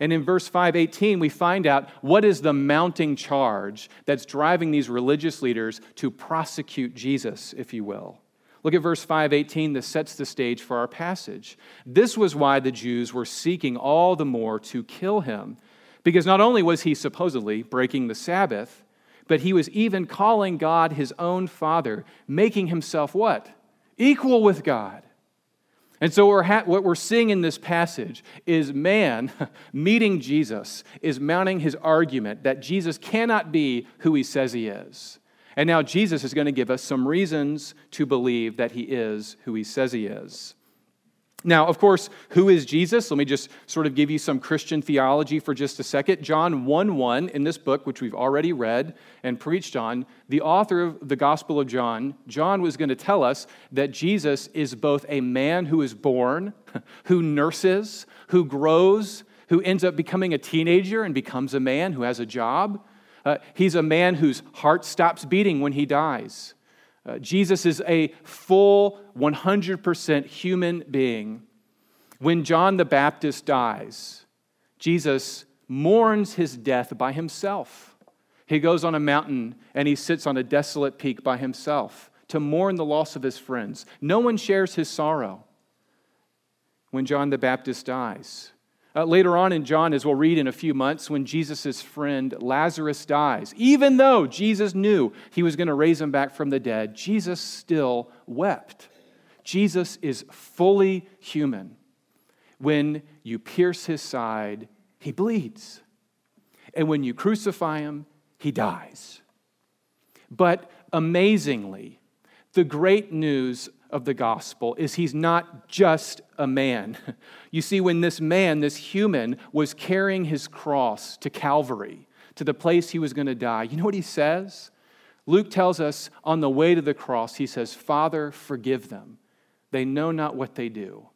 And 0.00 0.12
in 0.12 0.22
verse 0.22 0.46
518, 0.46 1.18
we 1.18 1.28
find 1.28 1.66
out 1.66 1.88
what 2.02 2.24
is 2.24 2.40
the 2.40 2.52
mounting 2.52 3.16
charge 3.16 3.90
that's 4.06 4.24
driving 4.24 4.70
these 4.70 4.88
religious 4.88 5.42
leaders 5.42 5.80
to 5.96 6.10
prosecute 6.10 6.94
Jesus, 6.94 7.52
if 7.56 7.74
you 7.74 7.82
will. 7.84 8.18
Look 8.62 8.74
at 8.74 8.82
verse 8.82 9.04
518. 9.04 9.72
This 9.72 9.86
sets 9.86 10.14
the 10.14 10.26
stage 10.26 10.62
for 10.62 10.78
our 10.78 10.88
passage. 10.88 11.58
This 11.84 12.16
was 12.16 12.36
why 12.36 12.60
the 12.60 12.72
Jews 12.72 13.12
were 13.12 13.24
seeking 13.24 13.76
all 13.76 14.14
the 14.14 14.24
more 14.24 14.60
to 14.60 14.84
kill 14.84 15.20
him, 15.20 15.56
because 16.04 16.26
not 16.26 16.40
only 16.40 16.62
was 16.62 16.82
he 16.82 16.94
supposedly 16.94 17.62
breaking 17.62 18.06
the 18.06 18.14
Sabbath, 18.14 18.84
but 19.26 19.40
he 19.40 19.52
was 19.52 19.68
even 19.70 20.06
calling 20.06 20.58
God 20.58 20.92
his 20.92 21.12
own 21.18 21.46
Father, 21.48 22.04
making 22.26 22.68
himself 22.68 23.14
what? 23.14 23.50
Equal 23.96 24.42
with 24.42 24.64
God. 24.64 25.02
And 26.00 26.12
so, 26.12 26.28
we're 26.28 26.44
ha- 26.44 26.62
what 26.64 26.84
we're 26.84 26.94
seeing 26.94 27.30
in 27.30 27.40
this 27.40 27.58
passage 27.58 28.22
is 28.46 28.72
man 28.72 29.32
meeting 29.72 30.20
Jesus, 30.20 30.84
is 31.02 31.18
mounting 31.18 31.60
his 31.60 31.74
argument 31.76 32.44
that 32.44 32.60
Jesus 32.60 32.98
cannot 32.98 33.50
be 33.50 33.86
who 33.98 34.14
he 34.14 34.22
says 34.22 34.52
he 34.52 34.68
is. 34.68 35.18
And 35.56 35.66
now, 35.66 35.82
Jesus 35.82 36.22
is 36.22 36.34
going 36.34 36.44
to 36.44 36.52
give 36.52 36.70
us 36.70 36.82
some 36.82 37.06
reasons 37.06 37.74
to 37.92 38.06
believe 38.06 38.56
that 38.58 38.72
he 38.72 38.82
is 38.82 39.36
who 39.44 39.54
he 39.54 39.64
says 39.64 39.90
he 39.90 40.06
is. 40.06 40.54
Now, 41.44 41.66
of 41.66 41.78
course, 41.78 42.10
who 42.30 42.48
is 42.48 42.66
Jesus? 42.66 43.12
Let 43.12 43.16
me 43.16 43.24
just 43.24 43.48
sort 43.66 43.86
of 43.86 43.94
give 43.94 44.10
you 44.10 44.18
some 44.18 44.40
Christian 44.40 44.82
theology 44.82 45.38
for 45.38 45.54
just 45.54 45.78
a 45.78 45.84
second. 45.84 46.20
John 46.20 46.64
1 46.64 46.96
1 46.96 47.28
in 47.28 47.44
this 47.44 47.56
book, 47.56 47.86
which 47.86 48.00
we've 48.00 48.14
already 48.14 48.52
read 48.52 48.96
and 49.22 49.38
preached 49.38 49.76
on, 49.76 50.04
the 50.28 50.40
author 50.40 50.82
of 50.82 51.08
the 51.08 51.14
Gospel 51.14 51.60
of 51.60 51.68
John, 51.68 52.14
John 52.26 52.60
was 52.60 52.76
going 52.76 52.88
to 52.88 52.96
tell 52.96 53.22
us 53.22 53.46
that 53.70 53.92
Jesus 53.92 54.48
is 54.48 54.74
both 54.74 55.06
a 55.08 55.20
man 55.20 55.66
who 55.66 55.80
is 55.80 55.94
born, 55.94 56.54
who 57.04 57.22
nurses, 57.22 58.06
who 58.28 58.44
grows, 58.44 59.22
who 59.48 59.60
ends 59.60 59.84
up 59.84 59.94
becoming 59.94 60.34
a 60.34 60.38
teenager 60.38 61.04
and 61.04 61.14
becomes 61.14 61.54
a 61.54 61.60
man 61.60 61.92
who 61.92 62.02
has 62.02 62.18
a 62.18 62.26
job. 62.26 62.84
Uh, 63.24 63.38
he's 63.54 63.76
a 63.76 63.82
man 63.82 64.16
whose 64.16 64.42
heart 64.54 64.84
stops 64.84 65.24
beating 65.24 65.60
when 65.60 65.72
he 65.72 65.86
dies. 65.86 66.54
Uh, 67.08 67.18
Jesus 67.18 67.64
is 67.64 67.82
a 67.88 68.08
full 68.22 69.00
100% 69.18 70.26
human 70.26 70.84
being. 70.90 71.42
When 72.18 72.44
John 72.44 72.76
the 72.76 72.84
Baptist 72.84 73.46
dies, 73.46 74.26
Jesus 74.78 75.46
mourns 75.68 76.34
his 76.34 76.56
death 76.56 76.98
by 76.98 77.12
himself. 77.12 77.96
He 78.44 78.58
goes 78.58 78.84
on 78.84 78.94
a 78.94 79.00
mountain 79.00 79.54
and 79.74 79.88
he 79.88 79.94
sits 79.94 80.26
on 80.26 80.36
a 80.36 80.42
desolate 80.42 80.98
peak 80.98 81.22
by 81.22 81.38
himself 81.38 82.10
to 82.28 82.40
mourn 82.40 82.76
the 82.76 82.84
loss 82.84 83.16
of 83.16 83.22
his 83.22 83.38
friends. 83.38 83.86
No 84.02 84.18
one 84.18 84.36
shares 84.36 84.74
his 84.74 84.88
sorrow 84.90 85.44
when 86.90 87.06
John 87.06 87.30
the 87.30 87.38
Baptist 87.38 87.86
dies. 87.86 88.52
Uh, 88.96 89.04
later 89.04 89.36
on 89.36 89.52
in 89.52 89.64
John, 89.64 89.92
as 89.92 90.04
we'll 90.04 90.14
read 90.14 90.38
in 90.38 90.46
a 90.46 90.52
few 90.52 90.74
months, 90.74 91.10
when 91.10 91.24
Jesus' 91.24 91.82
friend 91.82 92.34
Lazarus 92.40 93.04
dies, 93.04 93.54
even 93.56 93.96
though 93.96 94.26
Jesus 94.26 94.74
knew 94.74 95.12
he 95.30 95.42
was 95.42 95.56
going 95.56 95.68
to 95.68 95.74
raise 95.74 96.00
him 96.00 96.10
back 96.10 96.34
from 96.34 96.50
the 96.50 96.58
dead, 96.58 96.94
Jesus 96.94 97.40
still 97.40 98.10
wept. 98.26 98.88
Jesus 99.44 99.96
is 100.02 100.24
fully 100.30 101.06
human. 101.20 101.76
When 102.58 103.02
you 103.22 103.38
pierce 103.38 103.86
his 103.86 104.02
side, 104.02 104.68
he 104.98 105.12
bleeds. 105.12 105.80
And 106.74 106.88
when 106.88 107.04
you 107.04 107.14
crucify 107.14 107.80
him, 107.80 108.06
he 108.38 108.50
dies. 108.50 109.20
But 110.30 110.70
amazingly, 110.92 112.00
the 112.52 112.64
great 112.64 113.12
news 113.12 113.68
of 113.90 114.04
the 114.04 114.14
gospel 114.14 114.74
is 114.76 114.94
he's 114.94 115.14
not 115.14 115.68
just 115.68 116.20
a 116.36 116.46
man. 116.46 116.96
You 117.50 117.62
see, 117.62 117.80
when 117.80 118.02
this 118.02 118.20
man, 118.20 118.60
this 118.60 118.76
human, 118.76 119.38
was 119.52 119.72
carrying 119.72 120.26
his 120.26 120.48
cross 120.48 121.16
to 121.16 121.30
Calvary, 121.30 122.06
to 122.34 122.44
the 122.44 122.52
place 122.52 122.90
he 122.90 122.98
was 122.98 123.14
going 123.14 123.26
to 123.26 123.34
die, 123.34 123.62
you 123.62 123.78
know 123.78 123.86
what 123.86 123.94
he 123.94 124.02
says? 124.02 124.70
Luke 125.24 125.50
tells 125.50 125.80
us 125.80 126.10
on 126.24 126.40
the 126.40 126.50
way 126.50 126.74
to 126.74 126.82
the 126.82 126.92
cross, 126.92 127.36
he 127.36 127.46
says, 127.46 127.72
Father, 127.72 128.30
forgive 128.30 128.90
them. 128.90 129.16
They 129.70 129.86
know 129.86 130.10
not 130.10 130.36
what 130.36 130.56
they 130.56 130.68
do. 130.68 131.08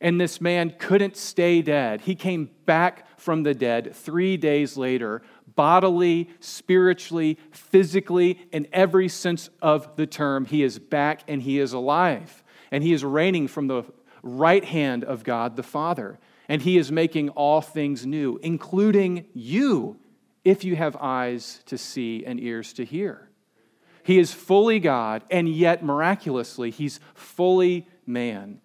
And 0.00 0.20
this 0.20 0.40
man 0.40 0.74
couldn't 0.78 1.16
stay 1.16 1.62
dead. 1.62 2.02
He 2.02 2.14
came 2.14 2.50
back 2.66 3.06
from 3.18 3.42
the 3.42 3.54
dead 3.54 3.94
three 3.94 4.36
days 4.36 4.76
later, 4.76 5.22
bodily, 5.56 6.30
spiritually, 6.38 7.38
physically, 7.50 8.38
in 8.52 8.68
every 8.72 9.08
sense 9.08 9.50
of 9.60 9.96
the 9.96 10.06
term. 10.06 10.44
He 10.44 10.62
is 10.62 10.78
back 10.78 11.22
and 11.26 11.42
he 11.42 11.58
is 11.58 11.72
alive. 11.72 12.44
And 12.70 12.84
he 12.84 12.92
is 12.92 13.04
reigning 13.04 13.48
from 13.48 13.66
the 13.66 13.84
right 14.22 14.64
hand 14.64 15.02
of 15.02 15.24
God 15.24 15.56
the 15.56 15.62
Father. 15.62 16.18
And 16.48 16.62
he 16.62 16.78
is 16.78 16.92
making 16.92 17.30
all 17.30 17.60
things 17.60 18.06
new, 18.06 18.38
including 18.42 19.26
you, 19.34 19.98
if 20.44 20.62
you 20.62 20.76
have 20.76 20.96
eyes 20.96 21.60
to 21.66 21.76
see 21.76 22.24
and 22.24 22.38
ears 22.38 22.72
to 22.74 22.84
hear. 22.84 23.28
He 24.04 24.20
is 24.20 24.32
fully 24.32 24.78
God, 24.78 25.24
and 25.32 25.48
yet 25.48 25.84
miraculously, 25.84 26.70
he's 26.70 27.00
fully 27.14 27.88
man. 28.06 28.60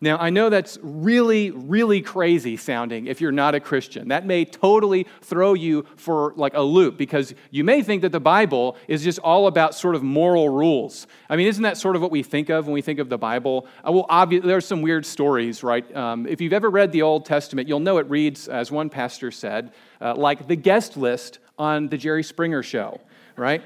Now, 0.00 0.18
I 0.18 0.30
know 0.30 0.50
that's 0.50 0.78
really, 0.82 1.50
really 1.50 2.02
crazy 2.02 2.56
sounding 2.56 3.06
if 3.06 3.20
you're 3.20 3.32
not 3.32 3.54
a 3.54 3.60
Christian. 3.60 4.08
That 4.08 4.26
may 4.26 4.44
totally 4.44 5.06
throw 5.22 5.54
you 5.54 5.86
for 5.96 6.34
like 6.36 6.54
a 6.54 6.62
loop 6.62 6.96
because 6.98 7.34
you 7.50 7.64
may 7.64 7.82
think 7.82 8.02
that 8.02 8.12
the 8.12 8.20
Bible 8.20 8.76
is 8.88 9.02
just 9.02 9.18
all 9.20 9.46
about 9.46 9.74
sort 9.74 9.94
of 9.94 10.02
moral 10.02 10.48
rules. 10.48 11.06
I 11.30 11.36
mean, 11.36 11.46
isn't 11.46 11.62
that 11.62 11.78
sort 11.78 11.96
of 11.96 12.02
what 12.02 12.10
we 12.10 12.22
think 12.22 12.50
of 12.50 12.66
when 12.66 12.74
we 12.74 12.82
think 12.82 12.98
of 12.98 13.08
the 13.08 13.18
Bible? 13.18 13.66
Uh, 13.86 13.92
well, 13.92 14.06
obviously, 14.08 14.48
there's 14.48 14.66
some 14.66 14.82
weird 14.82 15.06
stories, 15.06 15.62
right? 15.62 15.96
Um, 15.96 16.26
if 16.26 16.40
you've 16.40 16.52
ever 16.52 16.68
read 16.68 16.92
the 16.92 17.02
Old 17.02 17.24
Testament, 17.24 17.68
you'll 17.68 17.80
know 17.80 17.98
it 17.98 18.08
reads, 18.10 18.48
as 18.48 18.70
one 18.70 18.90
pastor 18.90 19.30
said, 19.30 19.72
uh, 20.00 20.14
like 20.14 20.46
the 20.46 20.56
guest 20.56 20.96
list 20.96 21.38
on 21.58 21.88
the 21.88 21.96
Jerry 21.96 22.22
Springer 22.22 22.62
show, 22.62 23.00
right? 23.36 23.62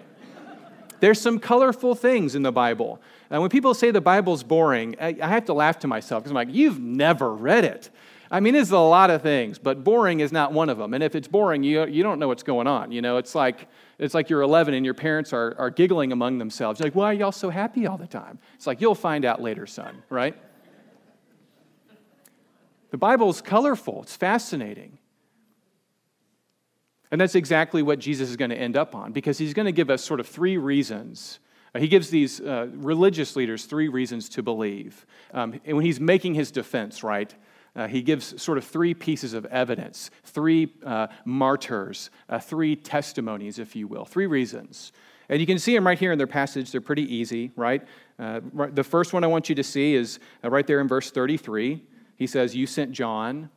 There's 1.01 1.21
some 1.21 1.39
colorful 1.39 1.95
things 1.95 2.35
in 2.35 2.43
the 2.43 2.53
Bible. 2.53 3.01
And 3.31 3.41
when 3.41 3.51
people 3.51 3.75
say 3.75 3.93
the 3.93 4.01
Bible's 4.01 4.43
boring, 4.43 4.97
I, 5.01 5.15
have 5.21 5.45
to 5.47 5.55
laugh 5.55 5.79
to 5.81 5.87
myself 5.87 6.23
because 6.23 6.33
I'm 6.33 6.35
like, 6.35 6.53
you've 6.53 6.81
never 6.81 7.33
read 7.33 7.65
it. 7.65 7.91
I 8.33 8.41
mean, 8.41 8.55
it's 8.55 8.71
a 8.71 8.79
lot 8.79 9.11
of 9.11 9.23
things, 9.23 9.59
but 9.59 9.83
boring 9.83 10.21
is 10.21 10.31
not 10.33 10.53
one 10.53 10.69
of 10.69 10.79
them. 10.79 10.95
And 10.95 11.03
if 11.03 11.15
it's 11.15 11.27
boring, 11.27 11.63
you, 11.65 11.87
you 11.87 12.03
don't 12.03 12.19
know 12.19 12.29
what's 12.29 12.43
going 12.43 12.67
on. 12.67 12.93
You 12.93 13.03
know, 13.03 13.17
it's 13.17 13.35
like, 13.35 13.69
it's 13.99 14.15
like 14.15 14.31
you're 14.31 14.43
11 14.43 14.75
and 14.75 14.85
your 14.85 14.95
parents 14.95 15.33
are, 15.33 15.55
are 15.59 15.71
giggling 15.71 16.13
among 16.13 16.39
themselves. 16.39 16.79
You're 16.79 16.87
like, 16.87 16.95
why 16.95 17.07
are 17.07 17.15
y'all 17.15 17.33
so 17.33 17.51
happy 17.51 17.87
all 17.87 17.97
the 17.97 18.07
time? 18.07 18.39
It's 18.55 18.67
like, 18.67 18.81
you'll 18.81 18.95
find 18.95 19.25
out 19.25 19.43
later, 19.43 19.67
son, 19.67 20.03
right? 20.11 20.37
The 22.91 22.99
Bible 22.99 23.31
is 23.31 23.41
colorful, 23.41 24.03
it's 24.03 24.17
fascinating. 24.17 24.99
And 27.13 27.21
that's 27.21 27.35
exactly 27.35 27.83
what 27.83 27.99
Jesus 27.99 28.31
is 28.31 28.37
going 28.37 28.51
to 28.51 28.57
end 28.57 28.77
up 28.77 28.95
on 28.95 29.13
because 29.13 29.39
he's 29.39 29.55
going 29.55 29.67
to 29.67 29.73
give 29.73 29.91
us 29.91 30.05
sort 30.05 30.21
of 30.21 30.29
three 30.29 30.57
reasons. 30.57 31.41
Uh, 31.75 31.79
he 31.79 31.89
gives 31.89 32.11
these 32.11 32.41
uh, 32.41 32.69
religious 32.75 33.37
leaders 33.37 33.65
three 33.65 33.89
reasons 33.89 34.29
to 34.31 34.43
believe. 34.43 35.07
Um, 35.33 35.61
and 35.65 35.77
when 35.77 35.85
he's 35.85 36.01
making 36.01 36.35
his 36.35 36.51
defense, 36.51 37.03
right, 37.03 37.35
uh, 37.77 37.87
he 37.87 38.03
gives 38.03 38.41
sort 38.43 38.59
of 38.59 38.65
three 38.65 38.95
pieces 38.95 39.33
of 39.33 39.45
evidence, 39.47 40.11
three 40.25 40.73
uh, 40.85 41.07
martyrs, 41.25 42.11
uh, 42.29 42.39
three 42.39 42.75
testimonies, 42.75 43.59
if 43.59 43.77
you 43.77 43.87
will, 43.87 44.05
three 44.05 44.27
reasons. 44.27 44.93
And 45.29 45.41
you 45.41 45.47
can 45.47 45.59
see 45.59 45.75
them 45.75 45.87
right 45.87 45.99
here 45.99 46.11
in 46.11 46.19
their 46.19 46.27
passage. 46.27 46.73
They're 46.73 46.81
pretty 46.81 47.15
easy, 47.15 47.53
right? 47.55 47.87
Uh, 48.19 48.41
the 48.73 48.83
first 48.83 49.13
one 49.13 49.23
I 49.23 49.29
want 49.29 49.49
you 49.49 49.55
to 49.55 49.63
see 49.63 49.95
is 49.95 50.19
right 50.43 50.67
there 50.67 50.81
in 50.81 50.89
verse 50.89 51.13
33. 51.13 51.85
He 52.17 52.27
says, 52.27 52.57
You 52.57 52.67
sent 52.67 52.91
John 52.91 53.49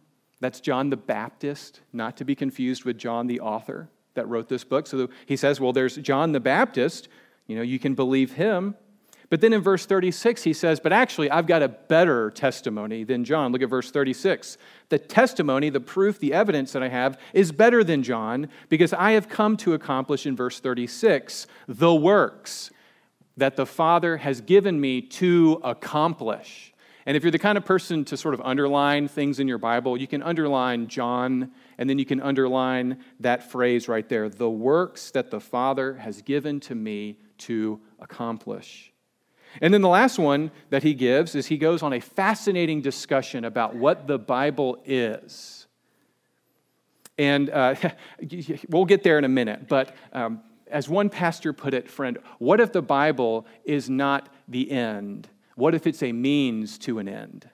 that's 0.44 0.60
John 0.60 0.90
the 0.90 0.98
Baptist, 0.98 1.80
not 1.94 2.18
to 2.18 2.26
be 2.26 2.36
confused 2.36 2.84
with 2.84 2.98
John 2.98 3.28
the 3.28 3.40
author 3.40 3.88
that 4.16 4.28
wrote 4.28 4.50
this 4.50 4.66
book. 4.66 4.88
So 4.88 5.08
he 5.26 5.38
says, 5.38 5.62
well, 5.62 5.72
there's 5.72 5.96
John 5.96 6.34
the 6.34 6.42
Baptist. 6.42 7.08
You 7.48 7.56
know, 7.56 7.62
you 7.62 7.80
can 7.80 7.96
believe 7.96 8.34
him. 8.34 8.76
But 9.30 9.42
then 9.42 9.52
in 9.52 9.62
verse 9.62 9.86
36, 9.86 10.44
he 10.44 10.54
says, 10.54 10.80
But 10.80 10.94
actually, 10.94 11.32
I've 11.32 11.48
got 11.48 11.64
a 11.64 11.68
better 11.68 12.30
testimony 12.30 13.04
than 13.04 13.26
John. 13.26 13.52
Look 13.52 13.64
at 13.64 13.70
verse 13.70 13.90
36. 13.90 14.58
The 14.90 15.00
testimony, 15.00 15.70
the 15.70 15.80
proof, 15.80 16.20
the 16.20 16.34
evidence 16.34 16.72
that 16.74 16.84
I 16.84 16.90
have 16.90 17.20
is 17.34 17.52
better 17.52 17.84
than 17.84 18.04
John 18.04 18.50
because 18.70 18.94
I 18.94 19.14
have 19.14 19.30
come 19.30 19.58
to 19.58 19.74
accomplish 19.74 20.28
in 20.28 20.36
verse 20.36 20.60
36 20.60 21.48
the 21.68 21.96
works 21.96 22.70
that 23.36 23.56
the 23.56 23.66
Father 23.66 24.18
has 24.18 24.42
given 24.42 24.80
me 24.80 25.02
to 25.02 25.60
accomplish. 25.64 26.72
And 27.06 27.18
if 27.18 27.24
you're 27.24 27.32
the 27.32 27.40
kind 27.40 27.58
of 27.58 27.66
person 27.66 28.06
to 28.06 28.18
sort 28.18 28.34
of 28.34 28.42
underline 28.42 29.08
things 29.08 29.40
in 29.40 29.48
your 29.48 29.58
Bible, 29.58 29.98
you 29.98 30.08
can 30.08 30.22
underline 30.22 30.88
John, 30.88 31.52
and 31.78 31.90
then 31.90 32.00
you 32.00 32.06
can 32.06 32.22
underline 32.22 33.04
that 33.20 33.52
phrase 33.52 33.88
right 33.88 34.08
there 34.08 34.30
the 34.30 34.50
works 34.50 35.12
that 35.12 35.32
the 35.32 35.40
Father 35.40 35.96
has 35.96 36.22
given 36.22 36.60
to 36.62 36.76
me 36.76 37.18
to 37.40 37.80
accomplish. 38.00 38.92
And 39.62 39.74
then 39.74 39.82
the 39.82 39.90
last 39.90 40.18
one 40.18 40.52
that 40.70 40.84
he 40.84 40.94
gives 40.94 41.36
is 41.36 41.48
he 41.48 41.58
goes 41.58 41.84
on 41.84 41.94
a 41.94 42.00
fascinating 42.00 42.82
discussion 42.82 43.46
about 43.46 43.76
what 43.76 44.08
the 44.08 44.18
Bible 44.18 44.82
is. 44.86 45.68
And 47.18 47.50
uh, 47.50 47.76
we'll 48.70 48.86
get 48.86 49.04
there 49.04 49.18
in 49.18 49.26
a 49.26 49.30
minute, 49.30 49.68
but 49.68 49.96
um, 50.14 50.42
as 50.68 50.90
one 50.90 51.10
pastor 51.10 51.54
put 51.54 51.74
it, 51.74 51.90
friend, 51.90 52.18
what 52.40 52.60
if 52.60 52.72
the 52.72 52.82
Bible 52.82 53.46
is 53.64 53.90
not 53.90 54.30
the 54.48 54.72
end? 54.72 55.30
What 55.56 55.76
if 55.76 55.86
it's 55.86 56.02
a 56.02 56.12
means 56.12 56.80
to 56.80 56.98
an 56.98 57.08
end? 57.08 57.48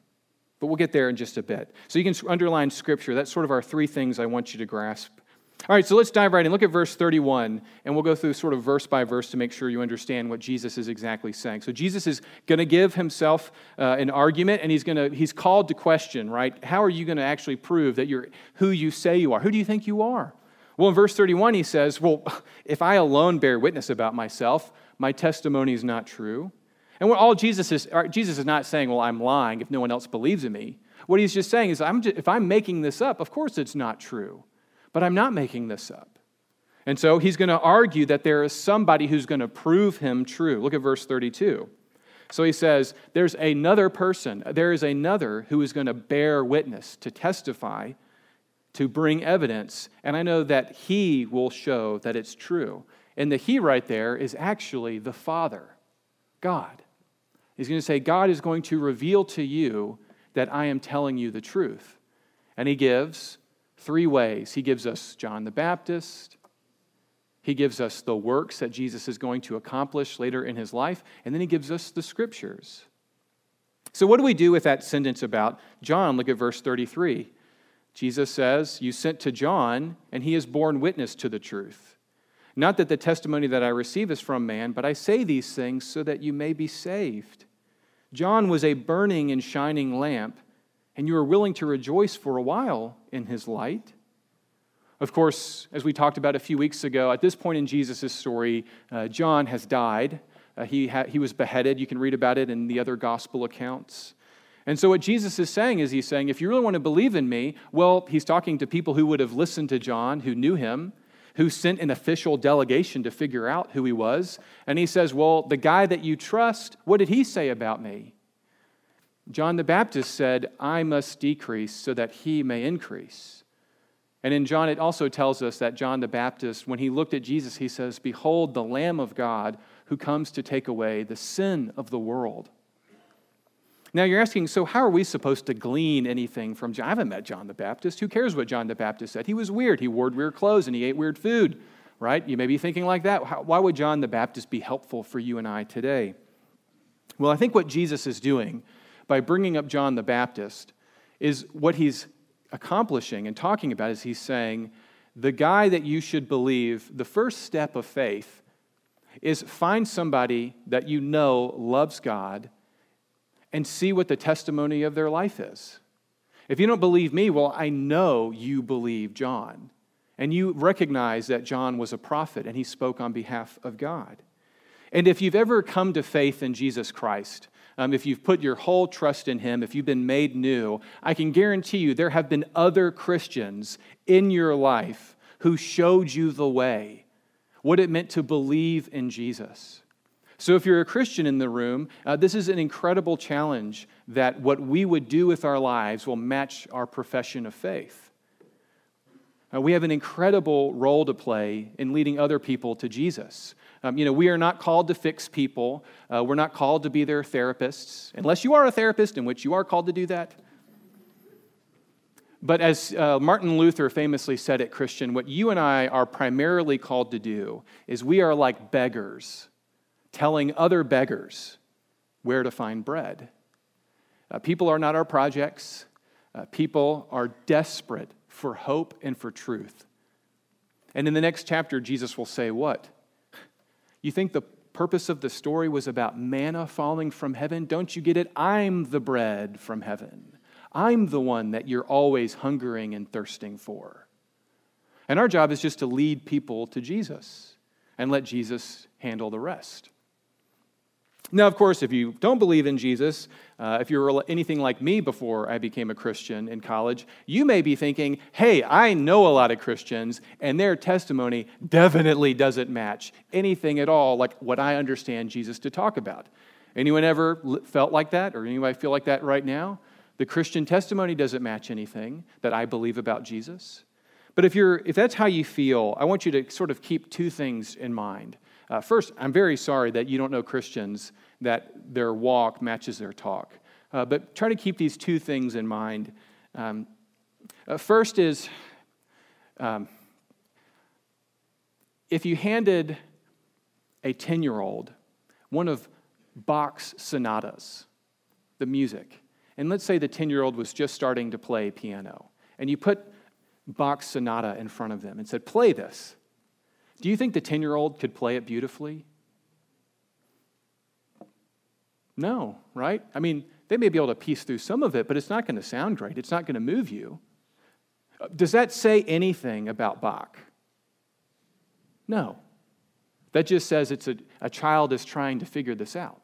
But 0.60 0.68
we'll 0.68 0.78
get 0.78 0.92
there 0.92 1.10
in 1.10 1.16
just 1.16 1.38
a 1.38 1.44
bit. 1.44 1.74
So 1.88 2.00
you 2.00 2.06
can 2.06 2.30
underline 2.30 2.70
scripture. 2.70 3.16
That's 3.16 3.32
sort 3.32 3.46
of 3.46 3.52
our 3.52 3.62
three 3.62 3.88
things 3.88 4.20
I 4.20 4.26
want 4.26 4.54
you 4.54 4.58
to 4.60 4.66
grasp. 4.66 5.19
All 5.68 5.76
right, 5.76 5.86
so 5.86 5.96
let's 5.96 6.10
dive 6.10 6.34
right 6.34 6.46
in. 6.46 6.52
Look 6.52 6.64
at 6.64 6.72
verse 6.72 6.96
31, 6.96 7.62
and 7.86 7.94
we'll 7.94 8.04
go 8.04 8.16
through 8.16 8.34
sort 8.34 8.54
of 8.54 8.64
verse 8.64 8.88
by 8.88 9.04
verse 9.04 9.30
to 9.32 9.38
make 9.38 9.52
sure 9.52 9.70
you 9.70 9.82
understand 9.82 10.30
what 10.30 10.40
Jesus 10.40 10.78
is 10.78 10.88
exactly 10.88 11.34
saying. 11.34 11.62
So 11.62 11.72
Jesus 11.72 12.08
is 12.08 12.22
going 12.48 12.60
to 12.60 12.66
give 12.66 12.96
himself 12.96 13.52
uh, 13.78 13.98
an 14.00 14.10
argument, 14.10 14.62
and 14.64 14.72
he's 14.72 14.84
going 14.84 14.96
to 14.96 15.16
he's 15.16 15.34
called 15.34 15.68
to 15.68 15.74
question, 15.74 16.30
right? 16.30 16.64
How 16.64 16.82
are 16.82 16.90
you 16.90 17.06
going 17.06 17.18
to 17.18 17.24
actually 17.24 17.58
prove 17.58 17.98
that 17.98 18.08
you're 18.08 18.30
who 18.56 18.70
you 18.70 18.90
say 18.90 19.18
you 19.18 19.34
are? 19.34 19.42
Who 19.42 19.52
do 19.52 19.58
you 19.58 19.66
think 19.66 19.86
you 19.86 20.02
are? 20.02 20.34
Well, 20.78 20.90
in 20.90 20.96
verse 20.96 21.14
31, 21.16 21.56
he 21.56 21.64
says, 21.64 22.00
Well, 22.00 22.24
if 22.66 22.82
I 22.82 22.96
alone 22.96 23.38
bear 23.38 23.60
witness 23.60 23.90
about 23.90 24.16
myself, 24.16 24.72
my 24.98 25.12
testimony 25.12 25.74
is 25.74 25.84
not 25.84 26.08
true. 26.08 26.52
And 27.00 27.10
what 27.10 27.18
all 27.18 27.36
Jesus 27.36 27.72
is, 27.72 27.88
Jesus 28.10 28.38
is 28.38 28.46
not 28.46 28.66
saying, 28.66 28.90
well, 28.90 29.00
I'm 29.00 29.22
lying 29.22 29.62
if 29.62 29.72
no 29.72 29.80
one 29.80 29.92
else 29.92 30.06
believes 30.06 30.44
in 30.44 30.52
me. 30.52 30.80
What 31.08 31.20
he's 31.20 31.34
just 31.34 31.50
saying 31.50 31.70
is, 31.70 31.80
I'm 31.80 32.02
just, 32.02 32.18
if 32.18 32.28
I'm 32.28 32.48
making 32.48 32.82
this 32.82 33.02
up, 33.02 33.20
of 33.22 33.32
course 33.32 33.58
it's 33.58 33.74
not 33.74 34.00
true. 34.00 34.44
But 35.00 35.06
I'm 35.06 35.14
not 35.14 35.32
making 35.32 35.70
this 35.70 35.92
up. 35.92 36.20
And 36.86 37.00
so 37.00 37.20
he's 37.20 37.38
going 37.38 37.48
to 37.48 37.58
argue 37.58 38.06
that 38.08 38.26
there 38.26 38.44
is 38.44 38.52
somebody 38.52 39.08
who's 39.08 39.26
going 39.26 39.40
to 39.40 39.48
prove 39.48 40.00
him 40.00 40.26
true. 40.26 40.62
Look 40.62 40.74
at 40.74 40.82
verse 40.82 41.06
32. 41.06 41.70
So 42.32 42.44
he 42.44 42.52
says, 42.52 42.94
There's 43.14 43.34
another 43.34 43.88
person, 43.88 44.44
there 44.46 44.74
is 44.74 44.84
another 44.84 45.46
who 45.48 45.62
is 45.62 45.72
going 45.72 45.86
to 45.86 45.94
bear 45.94 46.44
witness, 46.44 46.98
to 46.98 47.12
testify, 47.12 47.94
to 48.74 48.90
bring 48.90 49.24
evidence. 49.24 49.88
And 50.04 50.18
I 50.18 50.24
know 50.24 50.44
that 50.44 50.74
he 50.76 51.26
will 51.26 51.50
show 51.50 52.00
that 52.00 52.18
it's 52.18 52.36
true. 52.36 52.84
And 53.16 53.32
the 53.32 53.38
he 53.38 53.58
right 53.58 53.88
there 53.88 54.18
is 54.18 54.36
actually 54.38 55.00
the 55.00 55.14
Father, 55.14 55.78
God. 56.42 56.84
He's 57.56 57.70
going 57.70 57.80
to 57.80 57.86
say, 57.86 58.02
God 58.02 58.30
is 58.30 58.42
going 58.42 58.64
to 58.64 58.80
reveal 58.80 59.24
to 59.24 59.44
you 59.44 59.98
that 60.34 60.54
I 60.54 60.66
am 60.66 60.82
telling 60.82 61.18
you 61.18 61.32
the 61.32 61.40
truth. 61.40 61.98
And 62.58 62.68
he 62.68 62.76
gives 62.76 63.38
three 63.80 64.08
ways. 64.08 64.54
He 64.54 64.62
gives 64.62 64.86
us 64.86 65.16
John 65.16 65.44
the 65.44 65.52
Baptist, 65.52 66.38
he 67.42 67.54
gives 67.54 67.80
us 67.80 68.02
the 68.02 68.16
works 68.16 68.60
that 68.60 68.72
Jesus 68.72 69.08
is 69.08 69.18
going 69.18 69.42
to 69.42 69.56
accomplish 69.56 70.20
later 70.20 70.44
in 70.44 70.56
his 70.56 70.74
life, 70.74 71.04
and 71.26 71.34
then 71.34 71.42
he 71.42 71.48
gives 71.48 71.72
us 71.72 71.90
the 71.90 72.04
scriptures. 72.04 72.84
So, 73.94 74.06
what 74.06 74.18
do 74.18 74.24
we 74.24 74.34
do 74.34 74.52
with 74.52 74.64
that 74.64 74.84
sentence 74.84 75.24
about 75.24 75.60
John? 75.82 76.18
Look 76.18 76.30
at 76.30 76.38
verse 76.38 76.62
33. 76.62 77.32
Jesus 77.94 78.30
says, 78.30 78.82
You 78.82 78.92
sent 78.92 79.20
to 79.22 79.32
John, 79.32 79.98
and 80.12 80.24
he 80.24 80.34
has 80.34 80.46
borne 80.46 80.80
witness 80.80 81.16
to 81.16 81.30
the 81.30 81.40
truth. 81.40 81.98
Not 82.56 82.78
that 82.78 82.90
the 82.90 82.98
testimony 82.98 83.48
that 83.48 83.64
I 83.64 83.70
receive 83.70 84.12
is 84.12 84.20
from 84.20 84.46
man, 84.46 84.74
but 84.74 84.86
I 84.86 84.94
say 84.94 85.24
these 85.24 85.54
things 85.54 85.86
so 85.86 86.04
that 86.04 86.22
you 86.22 86.34
may 86.34 86.54
be 86.54 86.68
saved. 86.68 87.46
John 88.14 88.50
was 88.50 88.64
a 88.64 88.74
burning 88.74 89.32
and 89.32 89.44
shining 89.44 89.98
lamp, 90.00 90.38
and 91.00 91.08
you 91.08 91.14
were 91.14 91.24
willing 91.24 91.54
to 91.54 91.66
rejoice 91.66 92.18
for 92.18 92.36
a 92.36 92.42
while 92.42 92.98
in 93.14 93.26
his 93.26 93.48
light. 93.48 93.94
Of 95.00 95.14
course, 95.14 95.70
as 95.72 95.86
we 95.86 95.94
talked 95.94 96.18
about 96.18 96.36
a 96.36 96.40
few 96.40 96.58
weeks 96.58 96.84
ago, 96.84 97.14
at 97.14 97.22
this 97.22 97.36
point 97.36 97.58
in 97.58 97.66
Jesus' 97.66 98.12
story, 98.12 98.66
uh, 98.92 99.08
John 99.08 99.46
has 99.46 99.66
died. 99.66 100.20
Uh, 100.58 100.66
he, 100.66 100.90
ha- 100.90 101.06
he 101.08 101.18
was 101.18 101.32
beheaded. 101.32 101.80
You 101.80 101.88
can 101.88 102.00
read 102.00 102.14
about 102.14 102.38
it 102.38 102.50
in 102.50 102.68
the 102.68 102.82
other 102.82 102.98
gospel 102.98 103.46
accounts. 103.46 104.14
And 104.66 104.78
so, 104.78 104.90
what 104.90 105.00
Jesus 105.00 105.40
is 105.40 105.50
saying 105.50 105.80
is, 105.80 105.92
he's 105.92 106.06
saying, 106.06 106.28
if 106.28 106.42
you 106.42 106.50
really 106.50 106.66
want 106.66 106.74
to 106.74 106.82
believe 106.82 107.16
in 107.16 107.30
me, 107.30 107.56
well, 107.72 108.06
he's 108.10 108.26
talking 108.26 108.58
to 108.58 108.68
people 108.68 108.96
who 108.96 109.06
would 109.06 109.22
have 109.22 109.32
listened 109.32 109.70
to 109.70 109.80
John, 109.80 110.20
who 110.20 110.36
knew 110.36 110.56
him, 110.56 110.92
who 111.36 111.50
sent 111.50 111.80
an 111.80 111.92
official 111.92 112.36
delegation 112.36 113.04
to 113.04 113.10
figure 113.10 113.48
out 113.48 113.70
who 113.72 113.86
he 113.86 113.94
was. 113.94 114.38
And 114.68 114.78
he 114.78 114.86
says, 114.86 115.14
Well, 115.14 115.44
the 115.44 115.56
guy 115.56 115.86
that 115.86 116.04
you 116.04 116.18
trust, 116.18 116.76
what 116.84 116.98
did 116.98 117.08
he 117.08 117.24
say 117.24 117.48
about 117.48 117.82
me? 117.82 118.16
John 119.32 119.58
the 119.58 119.64
Baptist 119.64 120.16
said, 120.16 120.48
I 120.60 120.84
must 120.84 121.20
decrease 121.20 121.74
so 121.74 121.94
that 121.94 122.12
he 122.12 122.42
may 122.42 122.64
increase. 122.64 123.44
And 124.24 124.34
in 124.34 124.46
John, 124.46 124.68
it 124.68 124.80
also 124.80 125.08
tells 125.08 125.42
us 125.42 125.60
that 125.60 125.76
John 125.76 126.00
the 126.00 126.08
Baptist, 126.08 126.68
when 126.68 126.80
he 126.80 126.90
looked 126.90 127.14
at 127.14 127.22
Jesus, 127.22 127.58
he 127.58 127.68
says, 127.68 128.00
Behold, 128.00 128.54
the 128.54 128.64
Lamb 128.64 129.00
of 129.00 129.16
God 129.16 129.58
who 129.86 129.98
comes 129.98 130.32
to 130.32 130.44
take 130.44 130.68
away 130.68 131.04
the 131.04 131.16
sin 131.16 131.72
of 131.78 131.90
the 131.90 132.00
world. 132.00 132.50
Now 133.94 134.04
you're 134.04 134.22
asking, 134.22 134.48
so 134.48 134.66
how 134.66 134.82
are 134.82 134.90
we 134.90 135.04
supposed 135.04 135.46
to 135.48 135.54
glean 135.54 136.06
anything 136.06 136.54
from 136.54 136.74
John? 136.74 136.86
I 136.86 136.90
haven't 136.90 137.10
met 137.10 137.24
John 137.24 137.48
the 137.48 137.54
Baptist. 137.54 138.00
Who 138.00 138.08
cares 138.08 138.36
what 138.36 138.48
John 138.48 138.68
the 138.68 138.76
Baptist 138.76 139.14
said? 139.14 139.26
He 139.26 139.34
was 139.34 139.50
weird. 139.50 139.80
He 139.80 139.88
wore 139.88 140.10
weird 140.10 140.36
clothes 140.36 140.68
and 140.68 140.76
he 140.76 140.84
ate 140.84 140.96
weird 140.96 141.18
food, 141.18 141.60
right? 142.00 142.28
You 142.28 142.38
may 142.38 142.46
be 142.46 142.58
thinking 142.58 142.86
like 142.86 143.04
that. 143.04 143.24
How, 143.24 143.42
why 143.42 143.58
would 143.58 143.76
John 143.76 144.00
the 144.00 144.08
Baptist 144.08 144.50
be 144.50 144.60
helpful 144.60 145.02
for 145.02 145.18
you 145.18 145.40
and 145.40 145.48
I 145.48 145.64
today? 145.64 146.14
Well, 147.18 147.32
I 147.32 147.36
think 147.36 147.56
what 147.56 147.68
Jesus 147.68 148.06
is 148.06 148.20
doing 148.20 148.64
by 149.10 149.20
bringing 149.20 149.58
up 149.58 149.68
John 149.68 149.96
the 149.96 150.04
Baptist 150.04 150.72
is 151.20 151.46
what 151.52 151.76
he's 151.76 152.08
accomplishing 152.54 153.28
and 153.28 153.36
talking 153.36 153.74
about 153.74 153.92
is 153.92 154.04
he's 154.04 154.20
saying, 154.20 154.72
the 155.16 155.32
guy 155.32 155.68
that 155.68 155.84
you 155.84 156.00
should 156.00 156.30
believe, 156.30 156.96
the 156.96 157.04
first 157.04 157.42
step 157.42 157.76
of 157.76 157.86
faith 157.86 158.44
is 159.22 159.42
find 159.42 159.88
somebody 159.88 160.56
that 160.68 160.88
you 160.88 161.02
know 161.02 161.54
loves 161.58 162.00
God 162.00 162.50
and 163.52 163.66
see 163.66 163.92
what 163.92 164.08
the 164.08 164.16
testimony 164.16 164.84
of 164.84 164.94
their 164.94 165.10
life 165.10 165.40
is. 165.40 165.80
If 166.48 166.60
you 166.60 166.68
don't 166.68 166.80
believe 166.80 167.12
me, 167.12 167.32
well, 167.32 167.52
I 167.56 167.70
know 167.70 168.30
you 168.32 168.62
believe 168.62 169.14
John. 169.16 169.72
And 170.20 170.34
you 170.34 170.52
recognize 170.52 171.28
that 171.28 171.46
John 171.46 171.78
was 171.78 171.94
a 171.94 171.98
prophet 171.98 172.46
and 172.46 172.56
he 172.56 172.64
spoke 172.64 173.02
on 173.02 173.12
behalf 173.12 173.58
of 173.64 173.78
God. 173.78 174.22
And 174.92 175.08
if 175.08 175.22
you've 175.22 175.36
ever 175.36 175.64
come 175.64 175.94
to 175.94 176.04
faith 176.04 176.44
in 176.44 176.54
Jesus 176.54 176.92
Christ, 176.92 177.48
um, 177.80 177.94
if 177.94 178.06
you've 178.06 178.26
put 178.26 178.42
your 178.42 178.56
whole 178.56 178.90
trust 178.90 179.30
in 179.30 179.40
him, 179.40 179.64
if 179.64 179.74
you've 179.74 179.86
been 179.86 180.06
made 180.06 180.36
new, 180.36 180.82
I 181.02 181.14
can 181.14 181.32
guarantee 181.32 181.78
you 181.78 181.94
there 181.94 182.10
have 182.10 182.28
been 182.28 182.44
other 182.54 182.92
Christians 182.92 183.78
in 184.06 184.32
your 184.32 184.54
life 184.54 185.16
who 185.40 185.56
showed 185.56 186.12
you 186.12 186.34
the 186.34 186.48
way, 186.48 187.06
what 187.62 187.80
it 187.80 187.90
meant 187.90 188.10
to 188.12 188.22
believe 188.22 188.90
in 188.92 189.10
Jesus. 189.10 189.82
So, 190.38 190.56
if 190.56 190.66
you're 190.66 190.82
a 190.82 190.86
Christian 190.86 191.26
in 191.26 191.38
the 191.38 191.48
room, 191.48 191.88
uh, 192.06 192.18
this 192.18 192.36
is 192.36 192.50
an 192.50 192.60
incredible 192.60 193.16
challenge 193.16 193.88
that 194.10 194.42
what 194.42 194.60
we 194.60 194.84
would 194.84 195.08
do 195.08 195.26
with 195.26 195.46
our 195.46 195.60
lives 195.60 196.06
will 196.06 196.18
match 196.18 196.68
our 196.74 196.86
profession 196.86 197.46
of 197.46 197.54
faith. 197.54 198.10
Uh, 199.54 199.62
we 199.62 199.72
have 199.72 199.84
an 199.84 199.92
incredible 199.92 200.74
role 200.74 201.06
to 201.06 201.14
play 201.14 201.72
in 201.80 201.94
leading 201.94 202.20
other 202.20 202.40
people 202.40 202.76
to 202.76 202.90
Jesus. 202.90 203.56
Um, 203.84 203.98
you 203.98 204.06
know, 204.06 204.14
we 204.14 204.30
are 204.30 204.38
not 204.38 204.60
called 204.60 204.88
to 204.90 204.96
fix 204.96 205.28
people. 205.30 205.86
Uh, 206.14 206.24
we're 206.24 206.36
not 206.36 206.54
called 206.54 206.84
to 206.84 206.90
be 206.90 207.04
their 207.06 207.24
therapists, 207.24 208.12
unless 208.16 208.44
you 208.44 208.54
are 208.54 208.66
a 208.66 208.72
therapist, 208.72 209.18
in 209.18 209.26
which 209.26 209.46
you 209.46 209.54
are 209.54 209.64
called 209.64 209.88
to 209.88 209.94
do 209.94 210.06
that. 210.08 210.36
But 212.42 212.62
as 212.62 212.94
uh, 212.94 213.20
Martin 213.20 213.58
Luther 213.58 213.90
famously 213.90 214.38
said 214.38 214.62
at 214.62 214.72
Christian, 214.72 215.14
what 215.14 215.28
you 215.28 215.50
and 215.50 215.60
I 215.60 215.88
are 215.88 216.06
primarily 216.06 216.78
called 216.78 217.12
to 217.12 217.20
do 217.20 217.64
is 217.88 218.04
we 218.04 218.22
are 218.22 218.34
like 218.34 218.72
beggars 218.72 219.50
telling 220.12 220.54
other 220.56 220.84
beggars 220.84 221.58
where 222.24 222.44
to 222.44 222.52
find 222.52 222.84
bread. 222.84 223.30
Uh, 224.32 224.40
people 224.40 224.70
are 224.70 224.80
not 224.80 224.96
our 224.96 225.06
projects, 225.06 225.86
uh, 226.36 226.46
people 226.46 227.08
are 227.12 227.30
desperate 227.46 228.12
for 228.28 228.54
hope 228.54 228.94
and 229.02 229.18
for 229.18 229.32
truth. 229.32 229.86
And 230.96 231.08
in 231.08 231.14
the 231.14 231.22
next 231.22 231.48
chapter, 231.48 231.80
Jesus 231.80 232.18
will 232.18 232.26
say, 232.26 232.52
What? 232.52 232.88
You 234.02 234.12
think 234.12 234.32
the 234.32 234.42
purpose 234.42 235.10
of 235.10 235.22
the 235.22 235.30
story 235.30 235.68
was 235.68 235.88
about 235.88 236.18
manna 236.18 236.66
falling 236.68 237.12
from 237.12 237.34
heaven? 237.34 237.66
Don't 237.66 237.96
you 237.96 238.02
get 238.02 238.18
it? 238.18 238.32
I'm 238.36 238.86
the 238.90 239.00
bread 239.00 239.60
from 239.60 239.82
heaven. 239.82 240.38
I'm 240.72 241.08
the 241.08 241.20
one 241.20 241.52
that 241.52 241.68
you're 241.68 241.84
always 241.84 242.36
hungering 242.36 242.94
and 242.94 243.12
thirsting 243.12 243.58
for. 243.58 244.08
And 245.08 245.20
our 245.20 245.28
job 245.28 245.52
is 245.52 245.62
just 245.62 245.80
to 245.80 245.88
lead 245.88 246.26
people 246.26 246.68
to 246.68 246.82
Jesus 246.82 247.56
and 247.98 248.12
let 248.12 248.24
Jesus 248.24 248.88
handle 249.00 249.30
the 249.30 249.40
rest. 249.40 249.90
Now, 251.32 251.46
of 251.46 251.56
course, 251.56 251.84
if 251.84 251.94
you 251.94 252.14
don't 252.20 252.40
believe 252.40 252.66
in 252.66 252.78
Jesus, 252.78 253.28
uh, 253.60 253.78
if 253.82 253.92
you're 253.92 254.24
anything 254.28 254.60
like 254.60 254.82
me 254.82 255.00
before 255.00 255.50
I 255.50 255.60
became 255.60 255.92
a 255.92 255.96
Christian 255.96 256.48
in 256.50 256.60
college, 256.60 257.06
you 257.26 257.46
may 257.46 257.62
be 257.62 257.76
thinking, 257.76 258.18
hey, 258.32 258.64
I 258.64 258.94
know 258.96 259.28
a 259.28 259.30
lot 259.30 259.52
of 259.52 259.60
Christians, 259.60 260.22
and 260.42 260.60
their 260.60 260.76
testimony 260.76 261.48
definitely 261.68 262.34
doesn't 262.34 262.70
match 262.70 263.14
anything 263.32 263.80
at 263.80 263.90
all 263.90 264.18
like 264.18 264.36
what 264.42 264.60
I 264.60 264.78
understand 264.78 265.30
Jesus 265.30 265.60
to 265.60 265.70
talk 265.70 265.98
about. 265.98 266.28
Anyone 266.76 267.04
ever 267.04 267.62
felt 267.66 267.92
like 267.92 268.12
that, 268.12 268.36
or 268.36 268.46
anybody 268.46 268.74
feel 268.74 268.92
like 268.92 269.06
that 269.06 269.24
right 269.24 269.46
now? 269.46 269.80
The 270.18 270.26
Christian 270.26 270.66
testimony 270.66 271.16
doesn't 271.16 271.44
match 271.44 271.70
anything 271.72 272.24
that 272.42 272.54
I 272.54 272.66
believe 272.66 272.98
about 272.98 273.24
Jesus. 273.24 273.84
But 274.36 274.46
if, 274.46 274.56
you're, 274.56 274.82
if 274.86 274.96
that's 274.96 275.16
how 275.16 275.26
you 275.26 275.44
feel, 275.44 275.96
I 276.00 276.06
want 276.06 276.26
you 276.26 276.32
to 276.32 276.50
sort 276.50 276.72
of 276.72 276.82
keep 276.82 277.10
two 277.10 277.30
things 277.30 277.76
in 277.76 277.94
mind. 277.94 278.38
Uh, 278.70 278.82
first, 278.82 279.12
I'm 279.18 279.34
very 279.34 279.58
sorry 279.58 279.92
that 279.92 280.08
you 280.08 280.18
don't 280.18 280.32
know 280.32 280.44
Christians 280.44 281.12
that 281.42 281.72
their 281.92 282.14
walk 282.14 282.62
matches 282.62 282.98
their 283.00 283.14
talk. 283.14 283.58
Uh, 283.92 284.06
but 284.06 284.36
try 284.36 284.50
to 284.50 284.56
keep 284.56 284.78
these 284.78 284.96
two 284.96 285.18
things 285.18 285.56
in 285.56 285.68
mind. 285.68 286.12
Um, 286.54 286.88
uh, 287.68 287.78
first 287.78 288.20
is 288.20 288.48
um, 289.60 289.88
if 292.10 292.26
you 292.26 292.36
handed 292.36 292.98
a 294.04 294.14
10 294.14 294.44
year 294.44 294.60
old 294.60 294.94
one 295.50 295.68
of 295.68 295.90
Bach's 296.36 296.94
sonatas, 296.98 297.86
the 298.60 298.66
music, 298.66 299.22
and 299.58 299.68
let's 299.68 299.84
say 299.84 299.98
the 299.98 300.08
10 300.08 300.30
year 300.30 300.44
old 300.44 300.56
was 300.56 300.74
just 300.74 300.94
starting 300.94 301.32
to 301.32 301.40
play 301.40 301.72
piano, 301.72 302.30
and 302.60 302.70
you 302.70 302.78
put 302.78 303.12
Bach's 303.68 304.08
sonata 304.08 304.56
in 304.60 304.68
front 304.68 304.94
of 304.94 305.02
them 305.02 305.18
and 305.18 305.28
said, 305.28 305.46
Play 305.46 305.74
this. 305.74 306.16
Do 307.02 307.10
you 307.10 307.18
think 307.18 307.34
the 307.34 307.42
10 307.42 307.62
year 307.62 307.76
old 307.76 308.00
could 308.00 308.14
play 308.14 308.36
it 308.36 308.46
beautifully? 308.46 309.06
No, 312.18 312.58
right? 312.74 313.02
I 313.16 313.20
mean, 313.20 313.46
they 313.70 313.78
may 313.78 313.88
be 313.88 313.98
able 313.98 314.08
to 314.08 314.16
piece 314.16 314.44
through 314.44 314.58
some 314.58 314.84
of 314.84 314.96
it, 314.96 315.08
but 315.08 315.16
it's 315.16 315.30
not 315.30 315.46
going 315.46 315.56
to 315.56 315.64
sound 315.64 315.98
great. 315.98 316.18
It's 316.18 316.32
not 316.32 316.46
going 316.46 316.56
to 316.56 316.60
move 316.60 316.90
you. 316.90 317.20
Does 318.36 318.52
that 318.52 318.74
say 318.74 319.04
anything 319.04 319.70
about 319.70 320.02
Bach? 320.02 320.38
No. 322.08 322.38
That 323.32 323.46
just 323.46 323.68
says 323.68 323.92
it's 323.92 324.08
a, 324.08 324.18
a 324.42 324.50
child 324.50 324.92
is 324.92 325.06
trying 325.06 325.40
to 325.40 325.46
figure 325.46 325.76
this 325.76 325.96
out. 325.96 326.19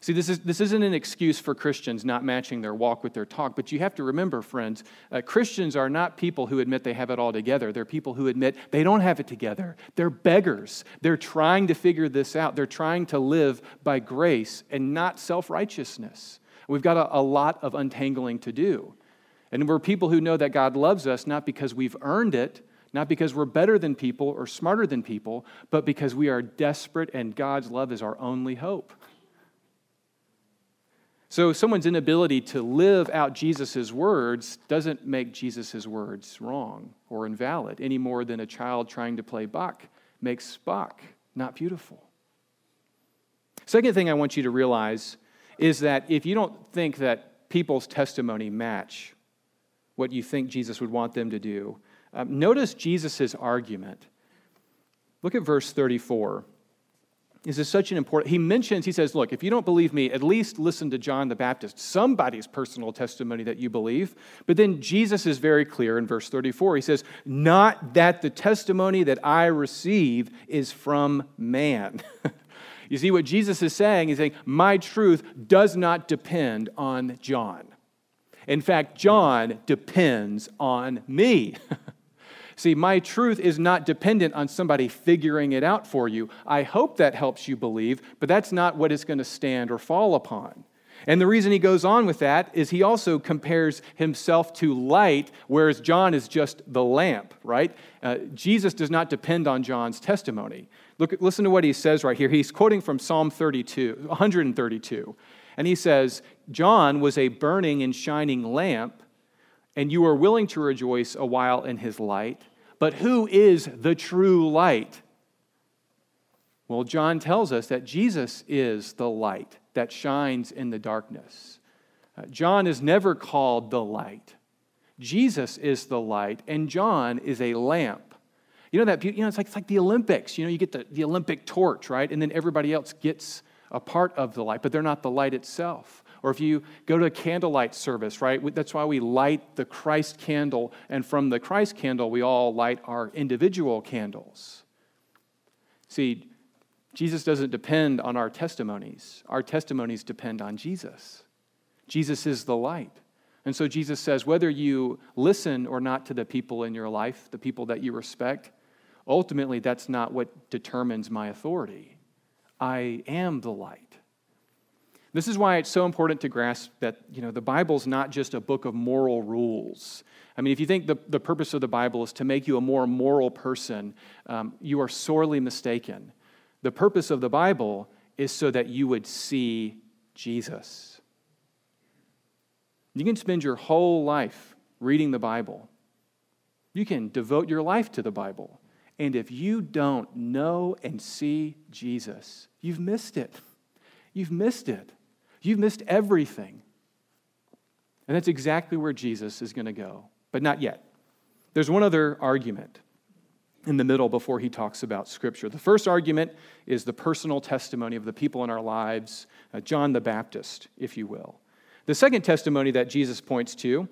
See, 0.00 0.12
this, 0.12 0.28
is, 0.28 0.38
this 0.40 0.60
isn't 0.60 0.82
an 0.82 0.94
excuse 0.94 1.40
for 1.40 1.56
Christians 1.56 2.04
not 2.04 2.24
matching 2.24 2.60
their 2.60 2.74
walk 2.74 3.02
with 3.02 3.14
their 3.14 3.26
talk, 3.26 3.56
but 3.56 3.72
you 3.72 3.80
have 3.80 3.96
to 3.96 4.04
remember, 4.04 4.42
friends, 4.42 4.84
uh, 5.10 5.20
Christians 5.22 5.74
are 5.74 5.90
not 5.90 6.16
people 6.16 6.46
who 6.46 6.60
admit 6.60 6.84
they 6.84 6.92
have 6.92 7.10
it 7.10 7.18
all 7.18 7.32
together. 7.32 7.72
They're 7.72 7.84
people 7.84 8.14
who 8.14 8.28
admit 8.28 8.56
they 8.70 8.84
don't 8.84 9.00
have 9.00 9.18
it 9.18 9.26
together. 9.26 9.76
They're 9.96 10.08
beggars. 10.10 10.84
They're 11.00 11.16
trying 11.16 11.66
to 11.66 11.74
figure 11.74 12.08
this 12.08 12.36
out. 12.36 12.54
They're 12.54 12.66
trying 12.66 13.06
to 13.06 13.18
live 13.18 13.60
by 13.82 13.98
grace 13.98 14.62
and 14.70 14.94
not 14.94 15.18
self 15.18 15.50
righteousness. 15.50 16.38
We've 16.68 16.82
got 16.82 16.96
a, 16.96 17.18
a 17.18 17.22
lot 17.22 17.58
of 17.62 17.74
untangling 17.74 18.38
to 18.40 18.52
do. 18.52 18.94
And 19.50 19.68
we're 19.68 19.80
people 19.80 20.10
who 20.10 20.20
know 20.20 20.36
that 20.36 20.50
God 20.50 20.76
loves 20.76 21.08
us 21.08 21.26
not 21.26 21.44
because 21.44 21.74
we've 21.74 21.96
earned 22.02 22.36
it, 22.36 22.64
not 22.92 23.08
because 23.08 23.34
we're 23.34 23.46
better 23.46 23.78
than 23.78 23.94
people 23.94 24.28
or 24.28 24.46
smarter 24.46 24.86
than 24.86 25.02
people, 25.02 25.44
but 25.70 25.84
because 25.84 26.14
we 26.14 26.28
are 26.28 26.40
desperate 26.42 27.10
and 27.12 27.34
God's 27.34 27.70
love 27.70 27.90
is 27.90 28.02
our 28.02 28.18
only 28.18 28.54
hope. 28.54 28.92
So, 31.30 31.52
someone's 31.52 31.84
inability 31.84 32.40
to 32.40 32.62
live 32.62 33.10
out 33.10 33.34
Jesus' 33.34 33.92
words 33.92 34.58
doesn't 34.66 35.06
make 35.06 35.32
Jesus' 35.32 35.86
words 35.86 36.40
wrong 36.40 36.94
or 37.10 37.26
invalid 37.26 37.80
any 37.82 37.98
more 37.98 38.24
than 38.24 38.40
a 38.40 38.46
child 38.46 38.88
trying 38.88 39.18
to 39.18 39.22
play 39.22 39.44
Bach 39.44 39.82
makes 40.22 40.56
Bach 40.56 41.02
not 41.34 41.54
beautiful. 41.54 42.02
Second 43.66 43.92
thing 43.92 44.08
I 44.08 44.14
want 44.14 44.36
you 44.38 44.42
to 44.44 44.50
realize 44.50 45.18
is 45.58 45.80
that 45.80 46.10
if 46.10 46.24
you 46.24 46.34
don't 46.34 46.54
think 46.72 46.96
that 46.96 47.48
people's 47.50 47.86
testimony 47.86 48.48
match 48.48 49.14
what 49.96 50.12
you 50.12 50.22
think 50.22 50.48
Jesus 50.48 50.80
would 50.80 50.90
want 50.90 51.12
them 51.12 51.30
to 51.30 51.38
do, 51.38 51.76
um, 52.14 52.38
notice 52.38 52.72
Jesus' 52.72 53.34
argument. 53.34 54.06
Look 55.22 55.34
at 55.34 55.42
verse 55.42 55.72
34. 55.72 56.46
This 57.44 57.58
is 57.58 57.68
such 57.68 57.92
an 57.92 57.98
important, 57.98 58.30
he 58.30 58.38
mentions, 58.38 58.84
he 58.84 58.92
says, 58.92 59.14
look, 59.14 59.32
if 59.32 59.42
you 59.42 59.50
don't 59.50 59.64
believe 59.64 59.92
me, 59.92 60.10
at 60.10 60.22
least 60.22 60.58
listen 60.58 60.90
to 60.90 60.98
John 60.98 61.28
the 61.28 61.36
Baptist, 61.36 61.78
somebody's 61.78 62.46
personal 62.46 62.92
testimony 62.92 63.44
that 63.44 63.58
you 63.58 63.70
believe. 63.70 64.16
But 64.46 64.56
then 64.56 64.80
Jesus 64.80 65.24
is 65.24 65.38
very 65.38 65.64
clear 65.64 65.98
in 65.98 66.06
verse 66.06 66.28
34. 66.28 66.76
He 66.76 66.82
says, 66.82 67.04
not 67.24 67.94
that 67.94 68.22
the 68.22 68.30
testimony 68.30 69.04
that 69.04 69.24
I 69.24 69.46
receive 69.46 70.30
is 70.48 70.72
from 70.72 71.28
man. 71.38 72.02
you 72.88 72.98
see 72.98 73.12
what 73.12 73.24
Jesus 73.24 73.62
is 73.62 73.72
saying? 73.72 74.08
He's 74.08 74.18
saying, 74.18 74.32
my 74.44 74.76
truth 74.76 75.22
does 75.46 75.76
not 75.76 76.08
depend 76.08 76.70
on 76.76 77.18
John. 77.20 77.68
In 78.48 78.60
fact, 78.60 78.98
John 78.98 79.60
depends 79.64 80.48
on 80.58 81.02
me. 81.06 81.54
See, 82.58 82.74
my 82.74 82.98
truth 82.98 83.38
is 83.38 83.56
not 83.56 83.86
dependent 83.86 84.34
on 84.34 84.48
somebody 84.48 84.88
figuring 84.88 85.52
it 85.52 85.62
out 85.62 85.86
for 85.86 86.08
you. 86.08 86.28
I 86.44 86.64
hope 86.64 86.96
that 86.96 87.14
helps 87.14 87.46
you 87.46 87.56
believe, 87.56 88.02
but 88.18 88.28
that's 88.28 88.50
not 88.50 88.76
what 88.76 88.90
it's 88.90 89.04
going 89.04 89.18
to 89.18 89.24
stand 89.24 89.70
or 89.70 89.78
fall 89.78 90.16
upon. 90.16 90.64
And 91.06 91.20
the 91.20 91.26
reason 91.28 91.52
he 91.52 91.60
goes 91.60 91.84
on 91.84 92.04
with 92.04 92.18
that 92.18 92.50
is 92.52 92.70
he 92.70 92.82
also 92.82 93.20
compares 93.20 93.80
himself 93.94 94.52
to 94.54 94.74
light, 94.74 95.30
whereas 95.46 95.80
John 95.80 96.14
is 96.14 96.26
just 96.26 96.62
the 96.66 96.82
lamp, 96.82 97.32
right? 97.44 97.72
Uh, 98.02 98.16
Jesus 98.34 98.74
does 98.74 98.90
not 98.90 99.08
depend 99.08 99.46
on 99.46 99.62
John's 99.62 100.00
testimony. 100.00 100.68
Look, 100.98 101.14
listen 101.20 101.44
to 101.44 101.50
what 101.50 101.62
he 101.62 101.72
says 101.72 102.02
right 102.02 102.18
here. 102.18 102.28
He's 102.28 102.50
quoting 102.50 102.80
from 102.80 102.98
Psalm 102.98 103.30
32, 103.30 104.06
132. 104.08 105.14
And 105.56 105.66
he 105.68 105.76
says, 105.76 106.22
John 106.50 106.98
was 106.98 107.16
a 107.16 107.28
burning 107.28 107.84
and 107.84 107.94
shining 107.94 108.42
lamp, 108.42 109.00
and 109.78 109.92
you 109.92 110.04
are 110.04 110.14
willing 110.16 110.48
to 110.48 110.60
rejoice 110.60 111.14
a 111.14 111.24
while 111.24 111.62
in 111.62 111.76
his 111.76 112.00
light. 112.00 112.42
But 112.80 112.94
who 112.94 113.28
is 113.28 113.70
the 113.72 113.94
true 113.94 114.50
light? 114.50 115.02
Well, 116.66 116.82
John 116.82 117.20
tells 117.20 117.52
us 117.52 117.68
that 117.68 117.84
Jesus 117.84 118.42
is 118.48 118.94
the 118.94 119.08
light 119.08 119.56
that 119.74 119.92
shines 119.92 120.50
in 120.50 120.70
the 120.70 120.80
darkness. 120.80 121.60
Uh, 122.16 122.22
John 122.26 122.66
is 122.66 122.82
never 122.82 123.14
called 123.14 123.70
the 123.70 123.82
light. 123.82 124.34
Jesus 124.98 125.56
is 125.58 125.86
the 125.86 126.00
light, 126.00 126.42
and 126.48 126.68
John 126.68 127.20
is 127.20 127.40
a 127.40 127.54
lamp. 127.54 128.16
You 128.72 128.80
know 128.80 128.84
that 128.86 129.04
you 129.04 129.12
know 129.12 129.28
it's 129.28 129.38
like, 129.38 129.46
it's 129.46 129.54
like 129.54 129.68
the 129.68 129.78
Olympics. 129.78 130.36
You 130.36 130.44
know, 130.44 130.50
you 130.50 130.58
get 130.58 130.72
the, 130.72 130.86
the 130.90 131.04
Olympic 131.04 131.46
torch, 131.46 131.88
right? 131.88 132.10
And 132.10 132.20
then 132.20 132.32
everybody 132.32 132.72
else 132.72 132.94
gets 132.94 133.44
a 133.70 133.78
part 133.78 134.12
of 134.14 134.34
the 134.34 134.42
light, 134.42 134.60
but 134.60 134.72
they're 134.72 134.82
not 134.82 135.04
the 135.04 135.10
light 135.10 135.34
itself. 135.34 136.02
Or 136.22 136.30
if 136.30 136.40
you 136.40 136.62
go 136.86 136.98
to 136.98 137.04
a 137.04 137.10
candlelight 137.10 137.74
service, 137.74 138.20
right? 138.20 138.54
That's 138.54 138.74
why 138.74 138.84
we 138.84 139.00
light 139.00 139.56
the 139.56 139.64
Christ 139.64 140.18
candle, 140.18 140.72
and 140.88 141.06
from 141.06 141.30
the 141.30 141.38
Christ 141.38 141.76
candle, 141.76 142.10
we 142.10 142.22
all 142.22 142.54
light 142.54 142.80
our 142.84 143.10
individual 143.14 143.80
candles. 143.80 144.64
See, 145.88 146.30
Jesus 146.94 147.22
doesn't 147.22 147.50
depend 147.50 148.00
on 148.00 148.16
our 148.16 148.28
testimonies, 148.28 149.22
our 149.28 149.42
testimonies 149.42 150.02
depend 150.02 150.42
on 150.42 150.56
Jesus. 150.56 151.22
Jesus 151.86 152.26
is 152.26 152.44
the 152.44 152.56
light. 152.56 152.92
And 153.44 153.56
so 153.56 153.66
Jesus 153.66 153.98
says, 153.98 154.26
whether 154.26 154.50
you 154.50 154.98
listen 155.16 155.66
or 155.66 155.80
not 155.80 156.04
to 156.06 156.14
the 156.14 156.24
people 156.24 156.64
in 156.64 156.74
your 156.74 156.88
life, 156.88 157.28
the 157.30 157.38
people 157.38 157.64
that 157.66 157.82
you 157.82 157.92
respect, 157.92 158.50
ultimately 159.06 159.58
that's 159.58 159.88
not 159.88 160.12
what 160.12 160.50
determines 160.50 161.10
my 161.10 161.28
authority. 161.28 161.96
I 162.60 163.04
am 163.06 163.40
the 163.40 163.52
light. 163.52 163.87
This 165.12 165.26
is 165.26 165.38
why 165.38 165.56
it's 165.56 165.70
so 165.70 165.86
important 165.86 166.20
to 166.20 166.28
grasp 166.28 166.70
that 166.80 166.98
you 167.10 167.22
know, 167.22 167.30
the 167.30 167.40
Bible's 167.40 167.86
not 167.86 168.10
just 168.10 168.34
a 168.34 168.40
book 168.40 168.64
of 168.64 168.74
moral 168.74 169.22
rules. 169.22 170.04
I 170.36 170.42
mean, 170.42 170.52
if 170.52 170.60
you 170.60 170.66
think 170.66 170.86
the, 170.86 170.96
the 171.08 171.20
purpose 171.20 171.54
of 171.54 171.60
the 171.60 171.68
Bible 171.68 172.02
is 172.02 172.12
to 172.14 172.24
make 172.24 172.46
you 172.46 172.56
a 172.56 172.60
more 172.60 172.86
moral 172.86 173.30
person, 173.30 173.94
um, 174.26 174.54
you 174.60 174.80
are 174.80 174.88
sorely 174.88 175.40
mistaken. 175.40 176.12
The 176.62 176.70
purpose 176.70 177.10
of 177.10 177.20
the 177.20 177.30
Bible 177.30 177.88
is 178.16 178.32
so 178.32 178.50
that 178.50 178.68
you 178.68 178.86
would 178.86 179.06
see 179.06 179.78
Jesus. 180.14 181.00
You 182.94 183.04
can 183.04 183.16
spend 183.16 183.44
your 183.44 183.56
whole 183.56 184.04
life 184.04 184.56
reading 184.80 185.10
the 185.10 185.18
Bible. 185.18 185.68
You 186.74 186.84
can 186.84 187.08
devote 187.08 187.48
your 187.48 187.62
life 187.62 187.90
to 187.92 188.02
the 188.02 188.10
Bible. 188.10 188.60
And 188.98 189.14
if 189.14 189.30
you 189.30 189.62
don't 189.62 190.14
know 190.16 190.76
and 190.82 191.00
see 191.00 191.56
Jesus, 191.70 192.48
you've 192.60 192.80
missed 192.80 193.16
it. 193.16 193.34
You've 194.12 194.32
missed 194.32 194.68
it. 194.68 194.92
You've 195.42 195.58
missed 195.58 195.82
everything. 195.86 196.62
And 198.06 198.16
that's 198.16 198.28
exactly 198.28 198.78
where 198.78 198.92
Jesus 198.92 199.42
is 199.42 199.52
going 199.52 199.66
to 199.66 199.72
go, 199.72 200.04
but 200.32 200.42
not 200.42 200.62
yet. 200.62 200.84
There's 201.54 201.70
one 201.70 201.82
other 201.82 202.16
argument 202.20 202.80
in 203.66 203.76
the 203.76 203.84
middle 203.84 204.08
before 204.08 204.40
he 204.40 204.48
talks 204.48 204.82
about 204.82 205.08
Scripture. 205.08 205.48
The 205.48 205.58
first 205.58 205.86
argument 205.86 206.32
is 206.66 206.84
the 206.84 206.92
personal 206.92 207.40
testimony 207.40 207.96
of 207.96 208.04
the 208.04 208.12
people 208.12 208.44
in 208.44 208.50
our 208.50 208.60
lives, 208.60 209.26
uh, 209.52 209.60
John 209.60 209.92
the 209.92 210.00
Baptist, 210.00 210.68
if 210.78 210.96
you 210.96 211.06
will. 211.06 211.38
The 211.86 211.94
second 211.94 212.22
testimony 212.22 212.70
that 212.72 212.88
Jesus 212.88 213.20
points 213.20 213.54
to, 213.56 213.88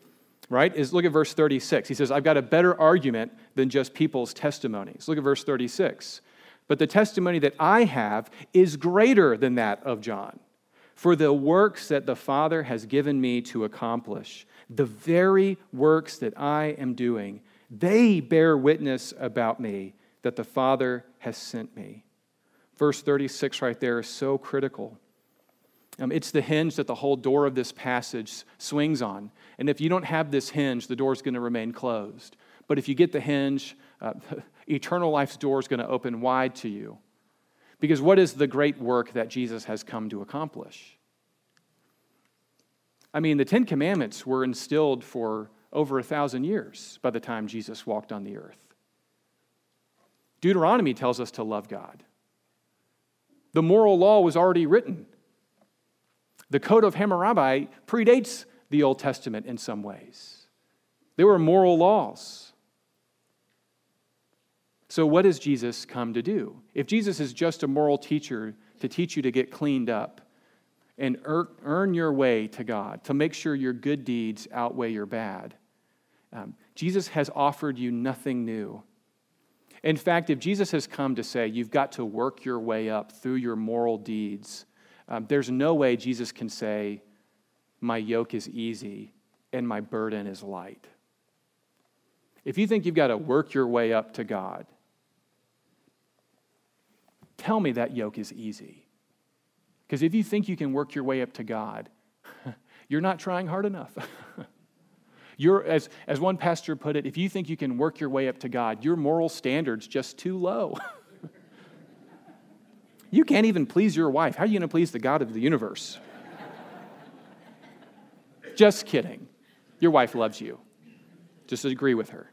right, 0.49 0.75
is 0.75 0.93
look 0.93 1.05
at 1.05 1.13
verse 1.13 1.35
36. 1.35 1.89
He 1.89 1.95
says, 1.95 2.11
I've 2.11 2.25
got 2.25 2.37
a 2.37 2.43
better 2.43 2.79
argument 2.81 3.33
than 3.55 3.69
just 3.69 3.93
people's 3.93 4.33
testimonies. 4.33 5.09
Look 5.09 5.19
at 5.19 5.25
verse 5.25 5.45
36. 5.45 6.21
But 6.69 6.79
the 6.79 6.87
testimony 6.87 7.39
that 7.41 7.55
I 7.59 7.85
have 7.85 8.31
is 8.53 8.77
greater 8.77 9.37
than 9.37 9.57
that 9.57 9.83
of 9.85 10.01
John. 10.01 10.41
For 10.97 11.15
the 11.15 11.33
works 11.33 11.89
that 11.89 12.07
the 12.07 12.17
Father 12.17 12.63
has 12.63 12.87
given 12.87 13.21
me 13.21 13.43
to 13.43 13.65
accomplish, 13.65 14.47
the 14.71 14.87
very 14.87 15.59
works 15.71 16.17
that 16.19 16.37
I 16.39 16.75
am 16.79 16.95
doing, 16.95 17.43
they 17.71 18.21
bear 18.21 18.57
witness 18.57 19.13
about 19.21 19.61
me 19.61 19.95
that 20.23 20.37
the 20.37 20.43
Father 20.43 21.05
has 21.19 21.37
sent 21.37 21.77
me. 21.77 22.03
Verse 22.79 23.03
36 23.03 23.61
right 23.61 23.79
there 23.79 24.01
is 24.01 24.09
so 24.09 24.39
critical. 24.39 24.99
Um, 25.99 26.11
it's 26.11 26.31
the 26.31 26.41
hinge 26.41 26.77
that 26.77 26.87
the 26.87 26.95
whole 26.95 27.17
door 27.17 27.45
of 27.45 27.55
this 27.55 27.73
passage 27.73 28.45
swings 28.57 29.03
on. 29.03 29.31
And 29.59 29.69
if 29.69 29.83
you 29.83 29.91
don't 29.91 30.05
have 30.05 30.31
this 30.31 30.49
hinge, 30.49 30.87
the 30.87 30.97
door 30.97 31.13
is 31.13 31.21
going 31.21 31.35
to 31.35 31.41
remain 31.41 31.73
closed. 31.73 32.37
But 32.69 32.79
if 32.79 32.89
you 32.89 32.95
get 32.95 33.13
the 33.13 33.21
hinge, 33.21 33.77
uh, 34.01 34.15
eternal 34.67 35.11
life's 35.11 35.37
door 35.37 35.61
is 35.61 35.69
going 35.69 35.81
to 35.81 35.89
open 35.89 36.23
wide 36.23 36.55
to 36.57 36.69
you. 36.71 36.99
Because 37.81 38.01
what 38.01 38.19
is 38.19 38.35
the 38.35 38.47
great 38.47 38.79
work 38.81 39.13
that 39.13 39.29
Jesus 39.29 39.65
has 39.65 39.83
come 39.83 40.09
to 40.09 40.23
accomplish? 40.23 40.99
I 43.13 43.21
mean, 43.21 43.37
the 43.37 43.45
Ten 43.45 43.65
Commandments 43.65 44.27
were 44.27 44.45
instilled 44.45 45.05
for 45.05 45.51
over 45.73 45.99
a 45.99 46.03
thousand 46.03 46.45
years 46.45 46.99
by 47.03 47.11
the 47.11 47.21
time 47.21 47.47
Jesus 47.47 47.87
walked 47.87 48.13
on 48.13 48.25
the 48.25 48.37
earth. 48.37 48.59
Deuteronomy 50.41 50.95
tells 50.95 51.21
us 51.21 51.31
to 51.33 51.43
love 51.43 51.69
God. 51.69 52.05
The 53.53 53.63
moral 53.63 53.99
law 53.99 54.21
was 54.21 54.37
already 54.37 54.67
written. 54.67 55.07
The 56.51 56.61
Code 56.61 56.85
of 56.85 56.95
Hammurabi 56.95 57.69
predates 57.87 58.45
the 58.71 58.83
Old 58.83 58.99
Testament 58.99 59.47
in 59.47 59.59
some 59.59 59.83
ways. 59.83 60.47
There 61.17 61.27
were 61.27 61.39
moral 61.39 61.79
laws. 61.79 62.46
So, 64.89 65.05
what 65.07 65.25
has 65.25 65.39
Jesus 65.39 65.85
come 65.85 66.15
to 66.15 66.23
do? 66.23 66.61
If 66.75 66.87
Jesus 66.87 67.19
is 67.19 67.33
just 67.33 67.63
a 67.63 67.69
moral 67.69 67.99
teacher 67.99 68.55
to 68.81 68.89
teach 68.89 69.17
you 69.17 69.23
to 69.23 69.33
get 69.33 69.51
cleaned 69.51 69.91
up 69.91 70.21
and 70.99 71.19
earn 71.25 71.93
your 71.93 72.13
way 72.13 72.47
to 72.49 72.65
God, 72.65 73.05
to 73.05 73.15
make 73.15 73.35
sure 73.35 73.55
your 73.55 73.73
good 73.73 74.05
deeds 74.05 74.47
outweigh 74.53 74.93
your 74.93 75.07
bad, 75.07 75.55
um, 76.33 76.55
Jesus 76.75 77.09
has 77.09 77.31
offered 77.35 77.79
you 77.79 77.91
nothing 77.91 78.45
new. 78.45 78.83
In 79.83 79.97
fact, 79.97 80.31
if 80.31 80.39
Jesus 80.39 80.71
has 80.73 80.87
come 80.87 81.15
to 81.15 81.23
say 81.23 81.47
you've 81.47 81.71
got 81.71 81.93
to 81.93 82.05
work 82.05 82.45
your 82.45 82.59
way 82.59 82.91
up 82.91 83.13
through 83.13 83.37
your 83.37 83.57
moral 83.57 83.99
deeds, 83.99 84.67
um, 85.09 85.27
there's 85.29 85.51
no 85.51 85.75
way 85.75 85.97
Jesus 85.97 86.33
can 86.33 86.49
say, 86.49 87.03
My 87.81 87.97
yoke 87.97 88.35
is 88.35 88.49
easy 88.49 89.13
and 89.53 89.67
my 89.67 89.81
burden 89.81 90.27
is 90.27 90.43
light. 90.43 90.87
If 92.45 92.59
you 92.59 92.67
think 92.67 92.87
you've 92.87 92.95
got 92.95 93.09
to 93.09 93.17
work 93.17 93.55
your 93.55 93.67
way 93.67 93.93
up 93.93 94.13
to 94.15 94.25
God, 94.25 94.67
tell 97.47 97.61
me 97.61 97.71
that 97.71 97.97
yoke 97.97 98.19
is 98.19 98.33
easy. 98.33 98.85
Because 99.87 100.03
if 100.03 100.15
you 100.15 100.25
think 100.25 100.49
you 100.49 100.57
can 100.57 100.73
work 100.73 100.97
your 100.97 101.05
way 101.05 101.23
up 101.23 101.33
to 101.35 101.45
God, 101.45 101.89
you're 102.89 103.01
not 103.01 103.21
trying 103.21 103.47
hard 103.47 103.65
enough. 103.65 103.97
You're, 105.39 105.63
as, 105.65 105.91
as 106.07 106.19
one 106.19 106.39
pastor 106.39 106.77
put 106.77 106.97
it, 106.97 107.05
if 107.05 107.19
you 107.19 107.29
think 107.29 107.51
you 107.51 107.59
can 107.59 107.77
work 107.77 108.01
your 108.01 108.09
way 108.09 108.27
up 108.27 108.39
to 108.39 108.49
God, 108.49 108.83
your 108.83 108.97
moral 108.97 109.29
standard's 109.29 109.87
just 109.87 110.17
too 110.17 110.39
low. 110.39 110.79
you 113.11 113.23
can't 113.23 113.45
even 113.45 113.67
please 113.67 113.95
your 113.95 114.09
wife. 114.09 114.37
How 114.37 114.45
are 114.45 114.47
you 114.47 114.55
going 114.55 114.63
to 114.63 114.69
please 114.69 114.93
the 114.93 114.99
God 114.99 115.21
of 115.21 115.35
the 115.35 115.41
universe? 115.41 115.99
just 118.57 118.87
kidding. 118.87 119.29
Your 119.79 119.91
wife 119.91 120.15
loves 120.15 120.41
you. 120.41 120.59
Just 121.49 121.67
agree 121.67 121.93
with 121.93 122.09
her. 122.09 122.33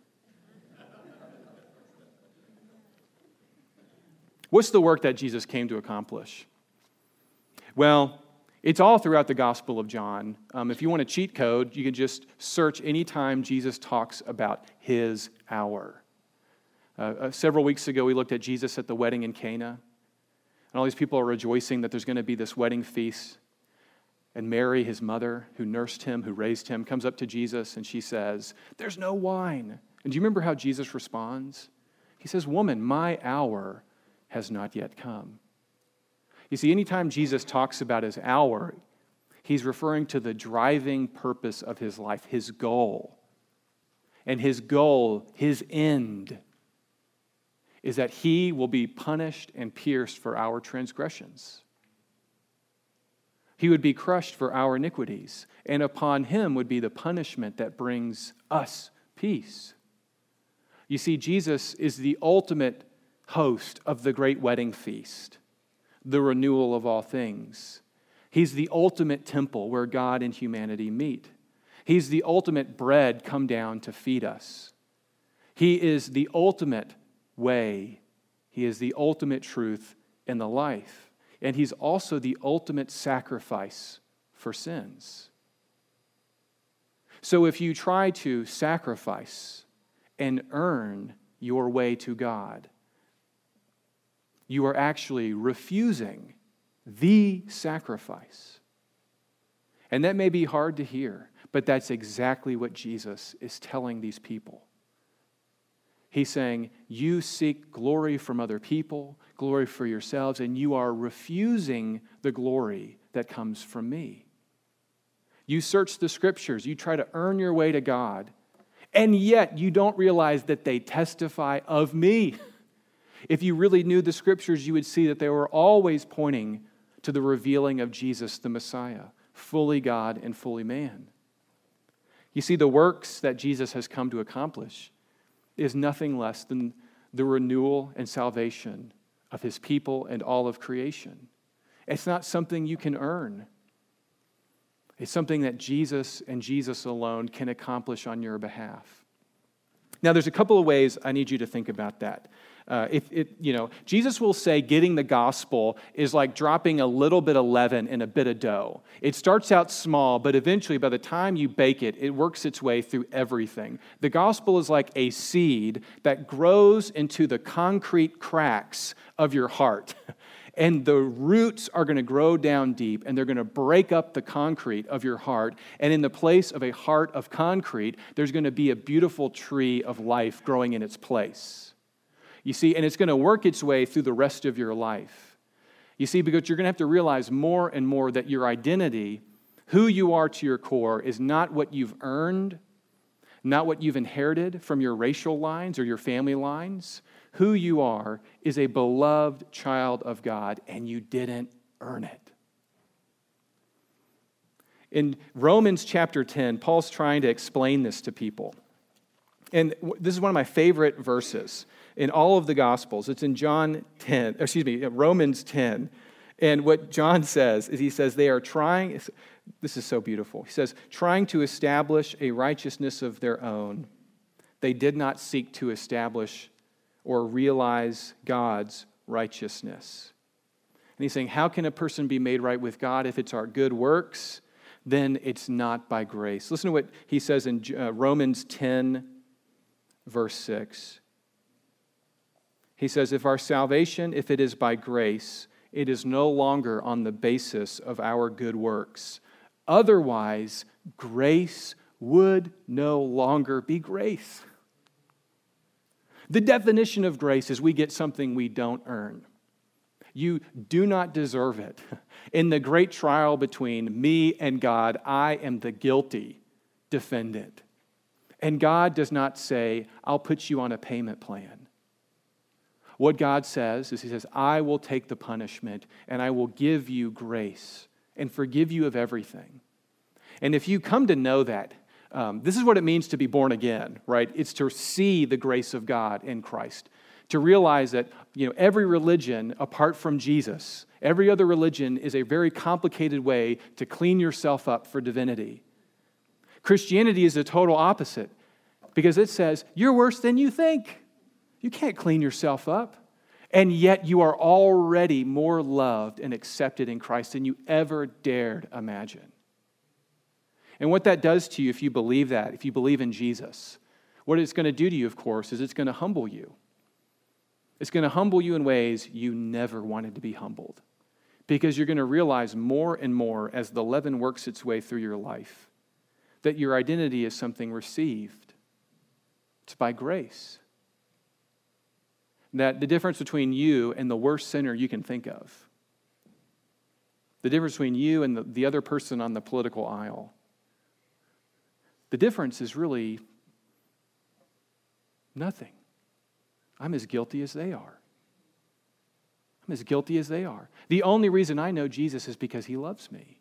What's 4.53 4.69
the 4.69 4.79
work 4.79 5.01
that 5.01 5.13
Jesus 5.13 5.47
came 5.47 5.67
to 5.69 5.77
accomplish? 5.77 6.45
Well, 7.75 8.21
it's 8.61 8.79
all 8.79 8.99
throughout 8.99 9.25
the 9.25 9.33
Gospel 9.33 9.79
of 9.79 9.87
John. 9.87 10.37
Um, 10.53 10.69
if 10.69 10.79
you 10.79 10.91
want 10.91 11.01
a 11.01 11.05
cheat 11.05 11.33
code, 11.33 11.75
you 11.75 11.83
can 11.83 11.95
just 11.95 12.27
search 12.37 12.79
anytime 12.83 13.41
Jesus 13.41 13.79
talks 13.79 14.21
about 14.27 14.65
his 14.77 15.31
hour. 15.49 16.03
Uh, 16.99 17.01
uh, 17.01 17.31
several 17.31 17.63
weeks 17.63 17.87
ago, 17.87 18.05
we 18.05 18.13
looked 18.13 18.31
at 18.31 18.41
Jesus 18.41 18.77
at 18.77 18.85
the 18.85 18.93
wedding 18.93 19.23
in 19.23 19.33
Cana, 19.33 19.69
and 19.69 20.79
all 20.79 20.83
these 20.83 20.93
people 20.93 21.17
are 21.17 21.25
rejoicing 21.25 21.81
that 21.81 21.89
there's 21.89 22.05
going 22.05 22.17
to 22.17 22.21
be 22.21 22.35
this 22.35 22.55
wedding 22.55 22.83
feast. 22.83 23.39
And 24.35 24.51
Mary, 24.51 24.83
his 24.83 25.01
mother, 25.01 25.47
who 25.55 25.65
nursed 25.65 26.03
him, 26.03 26.21
who 26.21 26.31
raised 26.31 26.67
him, 26.67 26.85
comes 26.85 27.05
up 27.05 27.17
to 27.17 27.25
Jesus 27.25 27.75
and 27.75 27.87
she 27.87 28.01
says, 28.01 28.53
There's 28.77 28.99
no 28.99 29.15
wine. 29.15 29.79
And 30.03 30.13
do 30.13 30.15
you 30.15 30.21
remember 30.21 30.41
how 30.41 30.53
Jesus 30.53 30.93
responds? 30.93 31.69
He 32.19 32.27
says, 32.27 32.45
Woman, 32.45 32.83
my 32.83 33.17
hour 33.23 33.83
has 34.33 34.51
not 34.51 34.75
yet 34.75 34.97
come. 34.97 35.39
You 36.49 36.57
see, 36.57 36.71
anytime 36.71 37.09
Jesus 37.09 37.43
talks 37.43 37.81
about 37.81 38.03
his 38.03 38.17
hour, 38.21 38.75
he's 39.43 39.63
referring 39.63 40.05
to 40.07 40.19
the 40.19 40.33
driving 40.33 41.07
purpose 41.07 41.61
of 41.61 41.77
his 41.79 41.97
life, 41.97 42.25
his 42.25 42.51
goal. 42.51 43.19
and 44.25 44.39
his 44.39 44.61
goal, 44.61 45.27
his 45.33 45.63
end, 45.69 46.37
is 47.81 47.97
that 47.97 48.09
he 48.09 48.51
will 48.51 48.67
be 48.67 48.87
punished 48.87 49.51
and 49.55 49.73
pierced 49.73 50.19
for 50.19 50.37
our 50.37 50.59
transgressions. 50.59 51.61
He 53.57 53.69
would 53.69 53.81
be 53.81 53.93
crushed 53.93 54.35
for 54.35 54.53
our 54.53 54.77
iniquities, 54.77 55.47
and 55.65 55.83
upon 55.83 56.25
him 56.25 56.55
would 56.55 56.67
be 56.67 56.79
the 56.79 56.89
punishment 56.89 57.57
that 57.57 57.77
brings 57.77 58.33
us 58.49 58.89
peace. 59.15 59.73
You 60.87 60.97
see, 60.97 61.17
Jesus 61.17 61.73
is 61.75 61.97
the 61.97 62.17
ultimate 62.21 62.83
host 63.29 63.79
of 63.85 64.03
the 64.03 64.13
great 64.13 64.39
wedding 64.39 64.71
feast, 64.71 65.37
the 66.03 66.21
renewal 66.21 66.75
of 66.75 66.85
all 66.85 67.01
things. 67.01 67.81
He's 68.29 68.53
the 68.53 68.69
ultimate 68.71 69.25
temple 69.25 69.69
where 69.69 69.85
God 69.85 70.23
and 70.23 70.33
humanity 70.33 70.89
meet. 70.89 71.29
He's 71.85 72.09
the 72.09 72.23
ultimate 72.23 72.77
bread 72.77 73.23
come 73.23 73.47
down 73.47 73.79
to 73.81 73.91
feed 73.91 74.23
us. 74.23 74.73
He 75.55 75.81
is 75.81 76.11
the 76.11 76.29
ultimate 76.33 76.95
way. 77.35 78.01
He 78.49 78.65
is 78.65 78.79
the 78.79 78.93
ultimate 78.97 79.43
truth 79.43 79.95
in 80.25 80.37
the 80.37 80.47
life. 80.47 81.11
And 81.41 81.55
He's 81.55 81.73
also 81.73 82.19
the 82.19 82.37
ultimate 82.43 82.89
sacrifice 82.89 83.99
for 84.33 84.53
sins. 84.53 85.29
So 87.21 87.45
if 87.45 87.61
you 87.61 87.73
try 87.73 88.11
to 88.11 88.45
sacrifice 88.45 89.65
and 90.19 90.43
earn 90.51 91.13
your 91.39 91.69
way 91.69 91.95
to 91.95 92.15
God, 92.15 92.69
you 94.47 94.65
are 94.65 94.75
actually 94.75 95.33
refusing 95.33 96.33
the 96.85 97.43
sacrifice. 97.47 98.59
And 99.89 100.03
that 100.03 100.15
may 100.15 100.29
be 100.29 100.45
hard 100.45 100.77
to 100.77 100.83
hear, 100.83 101.29
but 101.51 101.65
that's 101.65 101.91
exactly 101.91 102.55
what 102.55 102.73
Jesus 102.73 103.35
is 103.39 103.59
telling 103.59 104.01
these 104.01 104.19
people. 104.19 104.63
He's 106.09 106.29
saying, 106.29 106.69
You 106.87 107.21
seek 107.21 107.71
glory 107.71 108.17
from 108.17 108.39
other 108.39 108.59
people, 108.59 109.19
glory 109.35 109.65
for 109.65 109.85
yourselves, 109.85 110.39
and 110.39 110.57
you 110.57 110.75
are 110.75 110.93
refusing 110.93 112.01
the 112.21 112.31
glory 112.31 112.99
that 113.13 113.27
comes 113.27 113.63
from 113.63 113.89
me. 113.89 114.25
You 115.45 115.59
search 115.59 115.97
the 115.97 116.09
scriptures, 116.09 116.65
you 116.65 116.75
try 116.75 116.95
to 116.95 117.07
earn 117.13 117.39
your 117.39 117.53
way 117.53 117.71
to 117.71 117.81
God, 117.81 118.31
and 118.93 119.15
yet 119.15 119.57
you 119.57 119.71
don't 119.71 119.97
realize 119.97 120.43
that 120.43 120.63
they 120.63 120.79
testify 120.79 121.61
of 121.67 121.93
me. 121.93 122.35
If 123.29 123.43
you 123.43 123.55
really 123.55 123.83
knew 123.83 124.01
the 124.01 124.11
scriptures, 124.11 124.67
you 124.67 124.73
would 124.73 124.85
see 124.85 125.07
that 125.07 125.19
they 125.19 125.29
were 125.29 125.47
always 125.49 126.05
pointing 126.05 126.65
to 127.03 127.11
the 127.11 127.21
revealing 127.21 127.81
of 127.81 127.91
Jesus 127.91 128.37
the 128.37 128.49
Messiah, 128.49 129.05
fully 129.33 129.79
God 129.81 130.19
and 130.21 130.35
fully 130.35 130.63
man. 130.63 131.07
You 132.33 132.41
see, 132.41 132.55
the 132.55 132.67
works 132.67 133.19
that 133.19 133.37
Jesus 133.37 133.73
has 133.73 133.87
come 133.87 134.09
to 134.09 134.19
accomplish 134.19 134.91
is 135.55 135.75
nothing 135.75 136.17
less 136.17 136.43
than 136.43 136.73
the 137.13 137.25
renewal 137.25 137.91
and 137.95 138.09
salvation 138.09 138.91
of 139.31 139.41
his 139.41 139.59
people 139.59 140.07
and 140.07 140.23
all 140.23 140.47
of 140.47 140.59
creation. 140.59 141.27
It's 141.87 142.07
not 142.07 142.25
something 142.25 142.65
you 142.65 142.77
can 142.77 142.95
earn. 142.95 143.45
It's 144.97 145.11
something 145.11 145.41
that 145.41 145.57
Jesus 145.57 146.21
and 146.27 146.41
Jesus 146.41 146.85
alone 146.85 147.29
can 147.29 147.49
accomplish 147.49 148.07
on 148.07 148.23
your 148.23 148.37
behalf. 148.37 149.05
Now, 150.01 150.13
there's 150.13 150.27
a 150.27 150.31
couple 150.31 150.57
of 150.57 150.65
ways 150.65 150.97
I 151.03 151.11
need 151.11 151.29
you 151.29 151.37
to 151.39 151.47
think 151.47 151.69
about 151.69 151.99
that. 151.99 152.29
Uh, 152.67 152.87
if 152.89 153.11
it, 153.11 153.29
you 153.39 153.53
know, 153.53 153.69
Jesus 153.85 154.21
will 154.21 154.33
say 154.33 154.61
getting 154.61 154.95
the 154.95 155.03
gospel 155.03 155.77
is 155.93 156.13
like 156.13 156.33
dropping 156.35 156.79
a 156.79 156.85
little 156.85 157.21
bit 157.21 157.35
of 157.35 157.45
leaven 157.45 157.87
in 157.87 158.01
a 158.01 158.07
bit 158.07 158.27
of 158.27 158.39
dough. 158.39 158.81
It 159.01 159.15
starts 159.15 159.51
out 159.51 159.71
small, 159.71 160.19
but 160.19 160.35
eventually, 160.35 160.77
by 160.77 160.89
the 160.89 160.97
time 160.97 161.35
you 161.35 161.49
bake 161.49 161.83
it, 161.83 161.95
it 161.97 162.11
works 162.11 162.45
its 162.45 162.61
way 162.61 162.81
through 162.81 163.05
everything. 163.11 163.79
The 163.99 164.09
gospel 164.09 164.59
is 164.59 164.69
like 164.69 164.89
a 164.95 165.09
seed 165.09 165.83
that 166.03 166.27
grows 166.27 166.89
into 166.91 167.27
the 167.27 167.39
concrete 167.39 168.19
cracks 168.19 168.95
of 169.17 169.33
your 169.33 169.47
heart. 169.47 169.95
and 170.55 170.85
the 170.85 170.95
roots 170.95 171.69
are 171.73 171.85
going 171.85 171.97
to 171.97 172.03
grow 172.03 172.37
down 172.37 172.73
deep 172.73 173.03
and 173.05 173.17
they're 173.17 173.25
going 173.25 173.37
to 173.37 173.43
break 173.43 173.91
up 173.91 174.13
the 174.13 174.21
concrete 174.21 174.87
of 174.87 175.03
your 175.03 175.17
heart. 175.17 175.55
And 175.79 175.91
in 175.91 176.01
the 176.01 176.09
place 176.09 176.51
of 176.51 176.63
a 176.63 176.71
heart 176.71 177.11
of 177.13 177.29
concrete, 177.29 177.97
there's 178.15 178.31
going 178.31 178.43
to 178.43 178.51
be 178.51 178.69
a 178.69 178.75
beautiful 178.75 179.29
tree 179.29 179.83
of 179.83 179.99
life 179.99 180.43
growing 180.43 180.73
in 180.73 180.83
its 180.83 180.97
place. 180.97 181.72
You 182.43 182.53
see, 182.53 182.75
and 182.75 182.85
it's 182.85 182.97
going 182.97 183.09
to 183.09 183.15
work 183.15 183.45
its 183.45 183.63
way 183.63 183.85
through 183.85 184.01
the 184.01 184.13
rest 184.13 184.45
of 184.45 184.57
your 184.57 184.73
life. 184.73 185.37
You 185.97 186.05
see, 186.05 186.21
because 186.21 186.49
you're 186.49 186.57
going 186.57 186.65
to 186.65 186.69
have 186.69 186.77
to 186.77 186.85
realize 186.85 187.31
more 187.31 187.69
and 187.69 187.87
more 187.87 188.11
that 188.11 188.29
your 188.29 188.45
identity, 188.45 189.21
who 189.67 189.87
you 189.87 190.13
are 190.13 190.27
to 190.27 190.45
your 190.45 190.57
core, 190.57 191.01
is 191.01 191.19
not 191.19 191.53
what 191.53 191.73
you've 191.73 191.93
earned, 192.01 192.59
not 193.43 193.65
what 193.65 193.81
you've 193.81 193.95
inherited 193.95 194.61
from 194.61 194.81
your 194.81 194.95
racial 194.95 195.39
lines 195.39 195.79
or 195.79 195.83
your 195.83 195.97
family 195.97 196.35
lines. 196.35 197.01
Who 197.33 197.53
you 197.53 197.81
are 197.81 198.21
is 198.41 198.57
a 198.57 198.65
beloved 198.65 199.51
child 199.51 200.03
of 200.03 200.21
God, 200.21 200.59
and 200.67 200.87
you 200.87 200.99
didn't 200.99 201.49
earn 201.79 202.03
it. 202.03 202.19
In 204.91 205.15
Romans 205.33 205.85
chapter 205.85 206.23
10, 206.23 206.59
Paul's 206.59 206.89
trying 206.89 207.23
to 207.23 207.27
explain 207.27 207.81
this 207.81 208.01
to 208.01 208.11
people. 208.11 208.53
And 209.51 209.73
this 209.99 210.13
is 210.13 210.21
one 210.21 210.29
of 210.29 210.35
my 210.35 210.43
favorite 210.43 210.99
verses 210.99 211.65
in 211.95 212.09
all 212.09 212.37
of 212.37 212.47
the 212.47 212.53
Gospels. 212.53 213.09
It's 213.09 213.23
in 213.23 213.35
John 213.35 213.85
10, 213.99 214.37
excuse 214.39 214.65
me, 214.65 214.85
Romans 214.85 215.43
10. 215.43 215.89
And 216.39 216.65
what 216.65 216.89
John 216.91 217.23
says 217.23 217.69
is 217.69 217.79
he 217.79 217.89
says 217.89 218.15
they 218.15 218.29
are 218.29 218.41
trying, 218.41 218.99
this 219.61 219.77
is 219.77 219.85
so 219.85 220.01
beautiful. 220.01 220.43
He 220.43 220.51
says, 220.51 220.75
trying 220.89 221.25
to 221.27 221.41
establish 221.41 222.15
a 222.19 222.31
righteousness 222.31 223.01
of 223.01 223.19
their 223.19 223.41
own. 223.43 223.87
They 224.59 224.73
did 224.73 224.97
not 224.97 225.19
seek 225.19 225.53
to 225.53 225.69
establish 225.69 226.49
or 227.03 227.25
realize 227.25 228.13
God's 228.25 228.85
righteousness. 229.07 230.13
And 230.97 231.03
he's 231.03 231.13
saying, 231.13 231.27
how 231.27 231.49
can 231.49 231.65
a 231.65 231.71
person 231.71 232.07
be 232.07 232.19
made 232.19 232.41
right 232.41 232.59
with 232.59 232.79
God 232.79 233.05
if 233.05 233.19
it's 233.19 233.33
our 233.33 233.47
good 233.47 233.73
works? 233.73 234.41
Then 234.85 235.19
it's 235.23 235.49
not 235.49 235.89
by 235.89 236.03
grace. 236.03 236.51
Listen 236.51 236.69
to 236.69 236.73
what 236.73 236.89
he 237.07 237.19
says 237.19 237.47
in 237.47 237.63
uh, 237.77 237.93
Romans 237.93 238.43
10, 238.45 239.05
verse 240.07 240.35
6. 240.35 240.99
He 242.83 242.89
says, 242.89 243.13
If 243.13 243.25
our 243.25 243.37
salvation, 243.37 244.13
if 244.13 244.29
it 244.29 244.41
is 244.41 244.55
by 244.55 244.75
grace, 244.75 245.47
it 245.71 245.87
is 245.87 246.05
no 246.05 246.29
longer 246.29 246.83
on 246.83 247.05
the 247.05 247.13
basis 247.13 247.79
of 247.79 248.01
our 248.01 248.29
good 248.29 248.57
works. 248.57 249.21
Otherwise, 249.69 250.65
grace 250.97 251.75
would 252.01 252.51
no 252.67 253.01
longer 253.01 253.61
be 253.61 253.79
grace. 253.79 254.41
The 256.29 256.41
definition 256.41 257.05
of 257.05 257.17
grace 257.17 257.49
is 257.49 257.61
we 257.61 257.71
get 257.71 257.89
something 257.89 258.35
we 258.35 258.49
don't 258.49 258.83
earn. 258.85 259.25
You 260.13 260.41
do 260.67 260.85
not 260.85 261.13
deserve 261.13 261.61
it. 261.61 261.79
In 262.33 262.49
the 262.49 262.59
great 262.59 262.91
trial 262.91 263.37
between 263.37 264.01
me 264.01 264.33
and 264.41 264.59
God, 264.59 264.97
I 265.05 265.35
am 265.35 265.59
the 265.59 265.71
guilty 265.71 266.41
defendant. 266.89 267.61
And 268.41 268.59
God 268.59 268.93
does 268.93 269.13
not 269.13 269.37
say, 269.37 269.87
I'll 270.03 270.19
put 270.19 270.49
you 270.49 270.59
on 270.59 270.73
a 270.73 270.77
payment 270.77 271.21
plan. 271.21 271.62
What 272.97 273.17
God 273.17 273.45
says 273.45 273.91
is, 273.91 274.01
He 274.01 274.09
says, 274.09 274.25
I 274.33 274.61
will 274.61 274.79
take 274.79 275.07
the 275.07 275.15
punishment 275.15 275.85
and 276.07 276.21
I 276.21 276.31
will 276.31 276.47
give 276.47 276.89
you 276.89 277.11
grace 277.11 277.87
and 278.15 278.31
forgive 278.31 278.71
you 278.71 278.85
of 278.85 278.95
everything. 278.95 279.61
And 280.41 280.53
if 280.53 280.67
you 280.67 280.79
come 280.79 281.07
to 281.07 281.15
know 281.15 281.43
that, 281.43 281.73
um, 282.11 282.41
this 282.43 282.55
is 282.55 282.63
what 282.63 282.77
it 282.77 282.83
means 282.83 283.07
to 283.09 283.17
be 283.17 283.27
born 283.27 283.51
again, 283.51 283.99
right? 284.05 284.29
It's 284.35 284.53
to 284.53 284.69
see 284.69 285.25
the 285.25 285.37
grace 285.37 285.73
of 285.73 285.85
God 285.85 286.23
in 286.23 286.41
Christ, 286.41 286.89
to 287.29 287.39
realize 287.39 287.91
that 287.91 288.09
you 288.35 288.45
know 288.45 288.53
every 288.55 288.85
religion 288.85 289.55
apart 289.59 289.95
from 289.95 290.19
Jesus, 290.19 290.85
every 291.01 291.29
other 291.29 291.47
religion 291.47 291.97
is 291.97 292.15
a 292.15 292.21
very 292.21 292.51
complicated 292.51 293.21
way 293.21 293.57
to 293.77 293.85
clean 293.85 294.19
yourself 294.19 294.67
up 294.67 294.85
for 294.85 295.01
divinity. 295.01 295.63
Christianity 296.61 297.25
is 297.25 297.33
the 297.33 297.43
total 297.43 297.75
opposite 297.75 298.29
because 298.93 299.17
it 299.17 299.29
says 299.29 299.65
you're 299.73 299.93
worse 299.93 300.19
than 300.19 300.37
you 300.37 300.51
think. 300.51 301.02
You 301.63 301.71
can't 301.71 301.95
clean 301.95 302.21
yourself 302.21 302.67
up. 302.67 302.97
And 303.49 303.71
yet 303.71 304.05
you 304.05 304.21
are 304.21 304.35
already 304.35 305.23
more 305.23 305.61
loved 305.61 306.19
and 306.19 306.33
accepted 306.33 306.89
in 306.89 306.99
Christ 306.99 307.33
than 307.33 307.45
you 307.45 307.55
ever 307.67 308.07
dared 308.07 308.67
imagine. 308.73 309.31
And 310.79 310.89
what 310.89 311.05
that 311.05 311.21
does 311.21 311.47
to 311.49 311.63
you, 311.63 311.69
if 311.69 311.81
you 311.81 311.89
believe 311.89 312.29
that, 312.29 312.53
if 312.53 312.65
you 312.65 312.71
believe 312.71 312.99
in 312.99 313.11
Jesus, 313.11 313.77
what 314.25 314.39
it's 314.39 314.53
going 314.53 314.65
to 314.65 314.71
do 314.71 314.89
to 314.89 314.95
you, 314.95 315.05
of 315.05 315.15
course, 315.15 315.53
is 315.53 315.61
it's 315.61 315.73
going 315.73 315.87
to 315.87 315.93
humble 315.93 316.27
you. 316.27 316.53
It's 317.79 317.91
going 317.91 318.03
to 318.03 318.09
humble 318.09 318.41
you 318.41 318.55
in 318.55 318.63
ways 318.63 319.07
you 319.13 319.33
never 319.33 319.81
wanted 319.81 320.15
to 320.15 320.21
be 320.21 320.33
humbled. 320.33 320.81
Because 321.45 321.77
you're 321.77 321.87
going 321.87 321.97
to 321.97 322.05
realize 322.05 322.55
more 322.55 322.95
and 322.95 323.15
more 323.15 323.51
as 323.53 323.69
the 323.69 323.83
leaven 323.83 324.17
works 324.19 324.47
its 324.47 324.65
way 324.65 324.81
through 324.81 325.01
your 325.01 325.17
life 325.17 325.69
that 326.41 326.59
your 326.59 326.75
identity 326.75 327.23
is 327.23 327.33
something 327.33 327.71
received. 327.71 328.53
It's 329.63 329.75
by 329.75 329.93
grace 329.93 330.59
that 332.53 332.79
the 332.79 332.87
difference 332.87 333.19
between 333.19 333.53
you 333.53 333.93
and 333.93 334.09
the 334.09 334.15
worst 334.15 334.49
sinner 334.49 334.73
you 334.73 334.87
can 334.87 335.03
think 335.03 335.27
of, 335.27 335.69
the 337.41 337.49
difference 337.49 337.73
between 337.73 337.95
you 337.95 338.23
and 338.23 338.37
the, 338.37 338.43
the 338.43 338.65
other 338.65 338.81
person 338.81 339.19
on 339.19 339.33
the 339.33 339.41
political 339.41 339.87
aisle, 339.87 340.33
the 342.09 342.17
difference 342.17 342.61
is 342.61 342.75
really 342.75 343.19
Nothing. 345.35 345.71
I'm 346.79 346.93
as 346.93 347.05
guilty 347.05 347.41
as 347.41 347.53
they 347.53 347.73
are. 347.73 347.99
I'm 349.67 349.71
as 349.71 349.83
guilty 349.83 350.17
as 350.17 350.27
they 350.27 350.45
are. 350.45 350.69
The 350.89 351.03
only 351.03 351.29
reason 351.29 351.57
I 351.57 351.71
know 351.71 351.87
Jesus 351.87 352.27
is 352.27 352.35
because 352.35 352.65
he 352.65 352.77
loves 352.77 353.11
me. 353.11 353.39